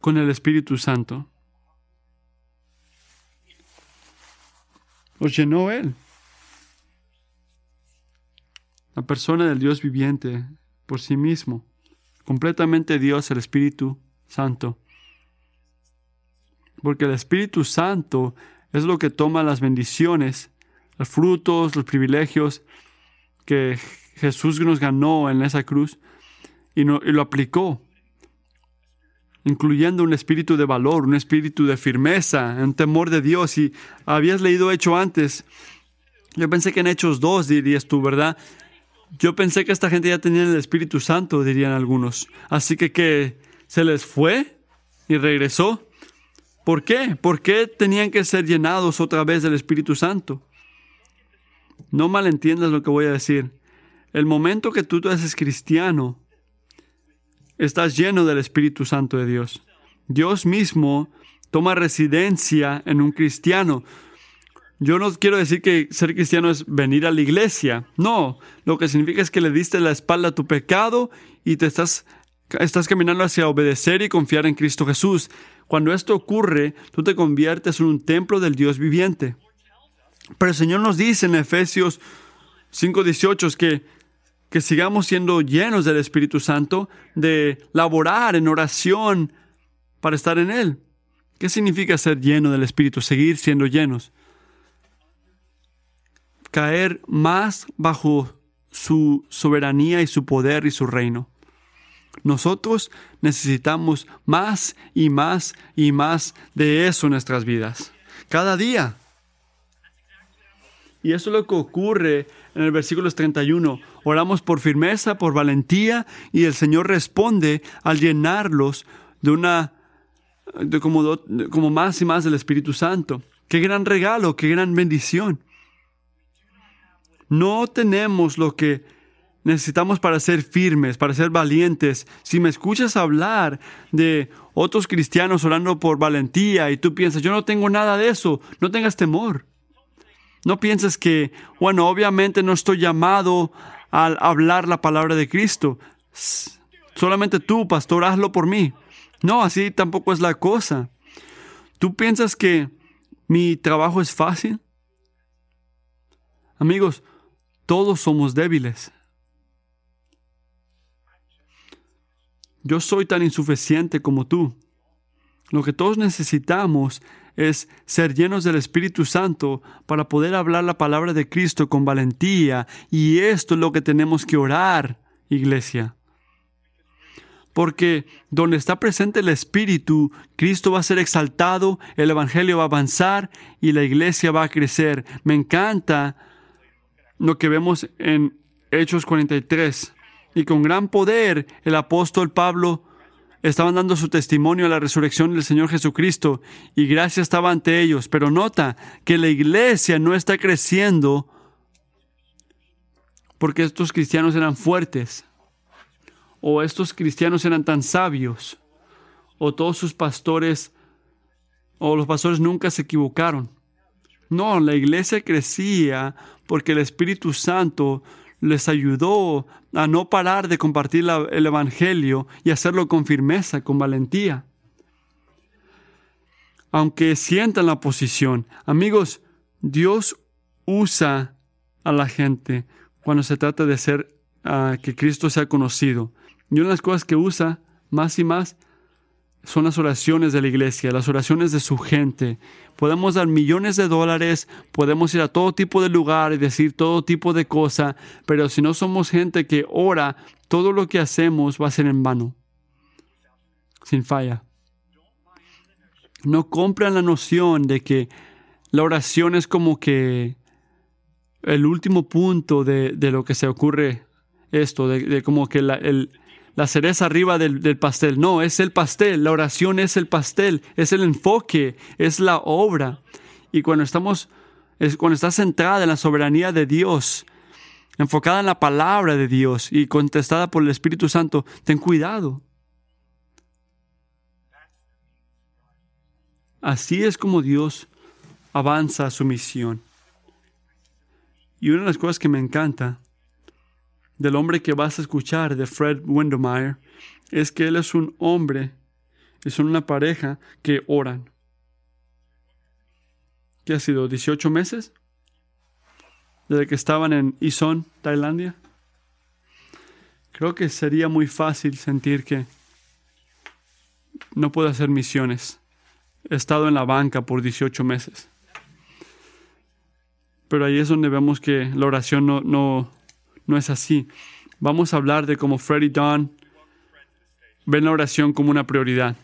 con 0.00 0.16
el 0.16 0.30
Espíritu 0.30 0.78
Santo. 0.78 1.28
Los 5.18 5.36
llenó 5.36 5.70
Él. 5.70 5.94
La 8.94 9.02
persona 9.02 9.48
del 9.48 9.58
Dios 9.58 9.82
viviente 9.82 10.44
por 10.86 11.00
sí 11.00 11.16
mismo. 11.16 11.64
Completamente 12.24 12.98
Dios, 12.98 13.30
el 13.30 13.38
Espíritu 13.38 13.98
Santo. 14.26 14.78
Porque 16.82 17.04
el 17.04 17.12
Espíritu 17.12 17.64
Santo 17.64 18.34
es 18.72 18.84
lo 18.84 18.98
que 18.98 19.10
toma 19.10 19.42
las 19.42 19.60
bendiciones, 19.60 20.50
los 20.96 21.08
frutos, 21.08 21.76
los 21.76 21.84
privilegios 21.84 22.62
que 23.44 23.78
Jesús 24.14 24.60
nos 24.60 24.80
ganó 24.80 25.30
en 25.30 25.42
esa 25.42 25.64
cruz 25.64 25.98
y, 26.74 26.84
lo 26.84 27.20
aplicó, 27.20 27.82
incluyendo 29.44 30.02
un 30.02 30.12
espíritu 30.12 30.56
de 30.56 30.64
valor, 30.64 31.04
un 31.04 31.14
espíritu 31.14 31.66
de 31.66 31.76
firmeza, 31.76 32.56
un 32.60 32.74
temor 32.74 33.10
de 33.10 33.20
Dios. 33.20 33.56
Y 33.58 33.72
habías 34.06 34.40
leído 34.40 34.70
Hecho 34.70 34.96
antes. 34.96 35.44
Yo 36.36 36.48
pensé 36.48 36.72
que 36.72 36.80
en 36.80 36.86
Hechos 36.86 37.20
2 37.20 37.48
dirías 37.48 37.86
tú, 37.86 38.02
¿verdad? 38.02 38.36
Yo 39.18 39.34
pensé 39.34 39.64
que 39.64 39.72
esta 39.72 39.90
gente 39.90 40.08
ya 40.08 40.18
tenía 40.18 40.44
el 40.44 40.56
Espíritu 40.56 41.00
Santo, 41.00 41.42
dirían 41.42 41.72
algunos. 41.72 42.28
Así 42.48 42.76
que 42.76 42.92
que 42.92 43.38
se 43.66 43.84
les 43.84 44.04
fue 44.04 44.58
y 45.08 45.16
regresó. 45.16 45.88
¿Por 46.64 46.84
qué? 46.84 47.16
¿Por 47.20 47.42
qué 47.42 47.66
tenían 47.66 48.10
que 48.10 48.24
ser 48.24 48.46
llenados 48.46 49.00
otra 49.00 49.24
vez 49.24 49.42
del 49.42 49.54
Espíritu 49.54 49.96
Santo? 49.96 50.46
No 51.90 52.08
malentiendas 52.08 52.70
lo 52.70 52.82
que 52.82 52.90
voy 52.90 53.06
a 53.06 53.12
decir. 53.12 53.50
El 54.12 54.26
momento 54.26 54.70
que 54.70 54.82
tú 54.82 55.00
te 55.00 55.08
haces 55.08 55.34
cristiano, 55.34 56.20
estás 57.60 57.96
lleno 57.96 58.24
del 58.24 58.38
Espíritu 58.38 58.84
Santo 58.84 59.18
de 59.18 59.26
Dios. 59.26 59.62
Dios 60.08 60.46
mismo 60.46 61.10
toma 61.50 61.74
residencia 61.74 62.82
en 62.86 63.00
un 63.00 63.12
cristiano. 63.12 63.84
Yo 64.78 64.98
no 64.98 65.12
quiero 65.12 65.36
decir 65.36 65.60
que 65.60 65.88
ser 65.90 66.14
cristiano 66.14 66.50
es 66.50 66.64
venir 66.66 67.06
a 67.06 67.10
la 67.10 67.20
iglesia. 67.20 67.86
No, 67.96 68.38
lo 68.64 68.78
que 68.78 68.88
significa 68.88 69.20
es 69.20 69.30
que 69.30 69.42
le 69.42 69.50
diste 69.50 69.78
la 69.78 69.90
espalda 69.90 70.28
a 70.28 70.34
tu 70.34 70.46
pecado 70.46 71.10
y 71.44 71.58
te 71.58 71.66
estás, 71.66 72.06
estás 72.58 72.88
caminando 72.88 73.22
hacia 73.22 73.46
obedecer 73.46 74.00
y 74.00 74.08
confiar 74.08 74.46
en 74.46 74.54
Cristo 74.54 74.86
Jesús. 74.86 75.30
Cuando 75.66 75.92
esto 75.92 76.14
ocurre, 76.14 76.74
tú 76.92 77.04
te 77.04 77.14
conviertes 77.14 77.78
en 77.80 77.86
un 77.86 78.04
templo 78.04 78.40
del 78.40 78.54
Dios 78.54 78.78
viviente. 78.78 79.36
Pero 80.38 80.50
el 80.50 80.56
Señor 80.56 80.80
nos 80.80 80.96
dice 80.96 81.26
en 81.26 81.34
Efesios 81.34 82.00
5:18 82.72 83.56
que, 83.56 83.84
que 84.50 84.60
sigamos 84.60 85.06
siendo 85.06 85.40
llenos 85.40 85.84
del 85.84 85.96
Espíritu 85.96 86.40
Santo, 86.40 86.88
de 87.14 87.58
laborar 87.72 88.34
en 88.36 88.48
oración 88.48 89.32
para 90.00 90.16
estar 90.16 90.38
en 90.38 90.50
Él. 90.50 90.80
¿Qué 91.38 91.48
significa 91.48 91.96
ser 91.96 92.20
lleno 92.20 92.50
del 92.50 92.64
Espíritu? 92.64 93.00
Seguir 93.00 93.38
siendo 93.38 93.66
llenos. 93.66 94.12
Caer 96.50 97.00
más 97.06 97.66
bajo 97.76 98.40
su 98.70 99.24
soberanía 99.28 100.02
y 100.02 100.06
su 100.06 100.24
poder 100.24 100.66
y 100.66 100.70
su 100.70 100.86
reino. 100.86 101.30
Nosotros 102.24 102.90
necesitamos 103.20 104.06
más 104.26 104.76
y 104.94 105.10
más 105.10 105.54
y 105.76 105.92
más 105.92 106.34
de 106.54 106.88
eso 106.88 107.06
en 107.06 107.12
nuestras 107.12 107.44
vidas. 107.44 107.92
Cada 108.28 108.56
día. 108.56 108.96
Y 111.02 111.12
eso 111.12 111.30
es 111.30 111.34
lo 111.34 111.46
que 111.46 111.54
ocurre 111.54 112.26
en 112.54 112.62
el 112.62 112.70
versículo 112.70 113.10
31. 113.10 113.80
Oramos 114.04 114.42
por 114.42 114.60
firmeza, 114.60 115.18
por 115.18 115.34
valentía, 115.34 116.06
y 116.32 116.44
el 116.44 116.54
Señor 116.54 116.88
responde 116.88 117.62
al 117.82 118.00
llenarlos 118.00 118.86
de 119.20 119.30
una, 119.30 119.72
de 120.60 120.80
como, 120.80 121.20
como 121.50 121.70
más 121.70 122.00
y 122.00 122.04
más 122.04 122.24
del 122.24 122.34
Espíritu 122.34 122.72
Santo. 122.72 123.22
Qué 123.48 123.60
gran 123.60 123.84
regalo, 123.84 124.36
qué 124.36 124.48
gran 124.48 124.74
bendición. 124.74 125.42
No 127.28 127.66
tenemos 127.66 128.38
lo 128.38 128.56
que 128.56 128.84
necesitamos 129.44 130.00
para 130.00 130.20
ser 130.20 130.42
firmes, 130.42 130.98
para 130.98 131.14
ser 131.14 131.30
valientes. 131.30 132.06
Si 132.22 132.40
me 132.40 132.48
escuchas 132.48 132.96
hablar 132.96 133.60
de 133.92 134.30
otros 134.54 134.86
cristianos 134.86 135.44
orando 135.44 135.78
por 135.78 135.98
valentía 135.98 136.70
y 136.70 136.76
tú 136.76 136.94
piensas, 136.94 137.22
yo 137.22 137.30
no 137.30 137.44
tengo 137.44 137.70
nada 137.70 137.96
de 137.96 138.08
eso, 138.08 138.40
no 138.60 138.70
tengas 138.70 138.96
temor. 138.96 139.46
No 140.44 140.58
pienses 140.60 140.96
que, 140.96 141.32
bueno, 141.58 141.88
obviamente 141.88 142.42
no 142.42 142.52
estoy 142.52 142.78
llamado 142.78 143.52
al 143.90 144.16
hablar 144.20 144.68
la 144.68 144.80
palabra 144.80 145.14
de 145.14 145.28
Cristo. 145.28 145.78
Solamente 146.94 147.40
tú, 147.40 147.68
pastor, 147.68 148.04
hazlo 148.04 148.32
por 148.32 148.46
mí. 148.46 148.72
No, 149.22 149.42
así 149.42 149.70
tampoco 149.70 150.12
es 150.12 150.20
la 150.20 150.34
cosa. 150.34 150.90
¿Tú 151.78 151.94
piensas 151.94 152.36
que 152.36 152.70
mi 153.26 153.56
trabajo 153.56 154.00
es 154.00 154.14
fácil? 154.14 154.60
Amigos, 156.58 157.02
todos 157.66 158.00
somos 158.00 158.34
débiles. 158.34 158.92
Yo 162.62 162.80
soy 162.80 163.06
tan 163.06 163.22
insuficiente 163.22 164.00
como 164.00 164.26
tú. 164.26 164.54
Lo 165.50 165.62
que 165.62 165.72
todos 165.72 165.96
necesitamos 165.96 167.02
es 167.40 167.70
ser 167.86 168.12
llenos 168.12 168.44
del 168.44 168.56
Espíritu 168.56 169.06
Santo 169.06 169.62
para 169.86 170.10
poder 170.10 170.34
hablar 170.34 170.62
la 170.62 170.76
palabra 170.76 171.14
de 171.14 171.26
Cristo 171.26 171.70
con 171.70 171.86
valentía. 171.86 172.66
Y 172.90 173.20
esto 173.20 173.54
es 173.54 173.60
lo 173.60 173.72
que 173.72 173.80
tenemos 173.80 174.26
que 174.26 174.36
orar, 174.36 175.00
iglesia. 175.30 175.96
Porque 177.54 178.04
donde 178.28 178.58
está 178.58 178.78
presente 178.78 179.20
el 179.20 179.28
Espíritu, 179.30 180.12
Cristo 180.36 180.70
va 180.72 180.80
a 180.80 180.82
ser 180.82 180.98
exaltado, 180.98 181.80
el 181.96 182.10
Evangelio 182.10 182.58
va 182.58 182.64
a 182.64 182.66
avanzar 182.66 183.30
y 183.58 183.72
la 183.72 183.84
iglesia 183.84 184.32
va 184.32 184.42
a 184.42 184.50
crecer. 184.50 185.06
Me 185.24 185.32
encanta 185.32 186.16
lo 187.16 187.38
que 187.38 187.48
vemos 187.48 187.88
en 187.98 188.38
Hechos 188.70 189.06
43. 189.06 189.94
Y 190.34 190.44
con 190.44 190.62
gran 190.62 190.88
poder 190.88 191.46
el 191.64 191.74
apóstol 191.74 192.32
Pablo 192.32 192.84
estaban 193.42 193.74
dando 193.74 193.96
su 193.96 194.08
testimonio 194.08 194.66
a 194.66 194.68
la 194.68 194.80
resurrección 194.80 195.32
del 195.32 195.44
Señor 195.44 195.68
Jesucristo 195.68 196.40
y 196.74 196.86
gracia 196.86 197.22
estaba 197.22 197.50
ante 197.50 197.80
ellos. 197.80 198.08
Pero 198.08 198.30
nota 198.30 198.76
que 199.04 199.18
la 199.18 199.28
iglesia 199.28 199.98
no 199.98 200.14
está 200.14 200.38
creciendo 200.38 201.28
porque 203.38 203.62
estos 203.62 203.92
cristianos 203.92 204.34
eran 204.34 204.56
fuertes 204.56 205.24
o 206.40 206.62
estos 206.62 206.92
cristianos 206.92 207.44
eran 207.44 207.64
tan 207.64 207.82
sabios 207.82 208.58
o 209.38 209.54
todos 209.54 209.78
sus 209.78 209.94
pastores 209.94 210.72
o 211.78 211.96
los 211.96 212.06
pastores 212.06 212.40
nunca 212.40 212.70
se 212.70 212.82
equivocaron. 212.82 213.50
No, 214.28 214.60
la 214.60 214.74
iglesia 214.74 215.22
crecía 215.22 216.14
porque 216.46 216.72
el 216.72 216.78
Espíritu 216.78 217.32
Santo 217.32 218.02
les 218.40 218.68
ayudó 218.68 219.46
a 219.74 219.86
no 219.86 220.08
parar 220.08 220.48
de 220.48 220.58
compartir 220.58 221.06
el 221.30 221.46
Evangelio 221.46 222.26
y 222.42 222.50
hacerlo 222.50 222.88
con 222.88 223.06
firmeza, 223.06 223.62
con 223.62 223.78
valentía. 223.78 224.44
Aunque 226.72 227.16
sientan 227.16 227.66
la 227.66 227.80
posición, 227.80 228.46
amigos, 228.64 229.20
Dios 229.60 230.16
usa 230.64 231.34
a 231.84 231.92
la 231.92 232.08
gente 232.08 232.64
cuando 233.02 233.22
se 233.22 233.36
trata 233.36 233.66
de 233.66 233.76
ser 233.76 234.16
ah, 234.44 234.76
que 234.80 234.94
Cristo 234.94 235.30
sea 235.30 235.46
conocido. 235.46 236.12
Y 236.50 236.54
una 236.54 236.64
de 236.64 236.74
las 236.74 236.82
cosas 236.82 237.04
que 237.04 237.16
usa 237.16 237.60
más 237.90 238.18
y 238.18 238.24
más 238.24 238.56
son 239.44 239.64
las 239.64 239.78
oraciones 239.78 240.32
de 240.32 240.42
la 240.42 240.48
iglesia, 240.48 240.90
las 240.90 241.08
oraciones 241.08 241.52
de 241.52 241.60
su 241.60 241.78
gente. 241.78 242.38
Podemos 242.76 243.14
dar 243.14 243.26
millones 243.26 243.76
de 243.76 243.88
dólares, 243.88 244.48
podemos 244.72 245.14
ir 245.14 245.20
a 245.22 245.28
todo 245.28 245.54
tipo 245.54 245.82
de 245.82 245.88
lugar 245.88 246.32
y 246.32 246.38
decir 246.38 246.74
todo 246.74 247.02
tipo 247.02 247.32
de 247.32 247.46
cosa, 247.46 247.96
pero 248.26 248.48
si 248.48 248.62
no 248.62 248.74
somos 248.74 249.10
gente 249.10 249.46
que 249.46 249.64
ora, 249.68 250.16
todo 250.48 250.72
lo 250.72 250.88
que 250.88 250.98
hacemos 250.98 251.58
va 251.60 251.68
a 251.68 251.70
ser 251.70 251.86
en 251.86 252.02
vano, 252.02 252.34
sin 253.84 254.04
falla. 254.04 254.42
No 256.22 256.50
compran 256.50 256.94
la 256.94 257.02
noción 257.02 257.66
de 257.66 257.80
que 257.80 258.08
la 258.70 258.82
oración 258.82 259.34
es 259.34 259.48
como 259.48 259.80
que 259.80 260.36
el 261.42 261.64
último 261.64 262.08
punto 262.08 262.64
de, 262.64 262.92
lo 263.10 263.24
que 263.24 263.34
se 263.34 263.46
ocurre 263.46 264.04
esto, 264.52 264.88
de, 264.88 265.22
como 265.22 265.48
que 265.48 265.58
el, 265.58 266.10
la 266.56 266.66
cereza 266.66 267.06
arriba 267.06 267.38
del, 267.38 267.78
pastel. 267.78 268.18
No, 268.20 268.42
es 268.42 268.60
el 268.60 268.72
pastel. 268.72 269.24
La 269.24 269.30
oración 269.30 269.78
es 269.78 269.96
el 269.96 270.08
pastel, 270.08 270.62
es 270.76 270.92
el 270.92 271.02
enfoque, 271.02 271.76
es 271.98 272.20
la 272.20 272.38
obra. 272.38 273.00
Y 273.52 273.62
cuando 273.62 273.84
estamos, 273.84 274.28
es 274.78 274.96
cuando 274.96 275.14
estás 275.14 275.36
centrada 275.36 275.82
en 275.82 275.88
la 275.88 275.96
soberanía 275.96 276.52
de 276.52 276.66
Dios, 276.66 277.26
enfocada 277.98 278.40
en 278.40 278.46
la 278.46 278.60
palabra 278.60 279.16
de 279.16 279.28
Dios 279.28 279.68
y 279.72 279.86
contestada 279.86 280.50
por 280.50 280.62
el 280.62 280.70
Espíritu 280.70 281.08
Santo, 281.08 281.44
ten 281.64 281.78
cuidado. 281.78 282.40
Así 286.60 287.02
es 287.04 287.16
como 287.16 287.40
Dios 287.40 287.88
avanza 288.52 289.10
su 289.10 289.24
misión. 289.24 289.82
Y 291.58 291.70
una 291.70 291.80
de 291.80 291.86
las 291.86 291.98
cosas 291.98 292.18
que 292.18 292.28
me 292.28 292.38
encanta 292.38 293.00
del 294.20 294.36
hombre 294.36 294.60
que 294.60 294.74
vas 294.74 294.98
a 294.98 295.02
escuchar, 295.02 295.56
de 295.56 295.66
Fred 295.66 296.02
Windemeyer, 296.04 296.76
es 297.30 297.50
que 297.50 297.66
él 297.66 297.76
es 297.76 297.94
un 297.94 298.14
hombre 298.18 298.70
y 299.46 299.50
son 299.50 299.66
una 299.66 299.86
pareja 299.86 300.38
que 300.60 300.82
oran. 300.86 301.30
¿Qué 303.64 303.72
ha 303.72 303.80
sido? 303.80 304.10
¿18 304.10 304.50
meses? 304.50 304.92
Desde 306.50 306.66
que 306.66 306.74
estaban 306.74 307.14
en 307.14 307.34
Ison, 307.40 307.86
Tailandia. 308.02 308.54
Creo 310.32 310.54
que 310.54 310.68
sería 310.68 311.08
muy 311.08 311.26
fácil 311.26 311.78
sentir 311.78 312.22
que 312.22 312.44
no 314.34 314.52
puedo 314.52 314.68
hacer 314.68 314.90
misiones. 314.90 315.60
He 316.28 316.34
estado 316.34 316.68
en 316.68 316.74
la 316.74 316.84
banca 316.84 317.22
por 317.22 317.40
18 317.40 317.84
meses. 317.84 318.28
Pero 320.48 320.66
ahí 320.66 320.78
es 320.78 320.88
donde 320.88 321.08
vemos 321.08 321.40
que 321.40 321.72
la 321.74 321.86
oración 321.86 322.26
no, 322.26 322.90
no 323.50 323.58
es 323.58 323.68
así. 323.68 324.08
Vamos 324.60 324.94
a 324.94 324.96
hablar 324.96 325.26
de 325.26 325.36
cómo 325.36 325.58
Freddy 325.58 325.88
Don 325.88 326.30
ven 327.66 327.84
la 327.84 327.90
oración 327.90 328.32
como 328.32 328.50
una 328.50 328.66
prioridad. 328.66 329.16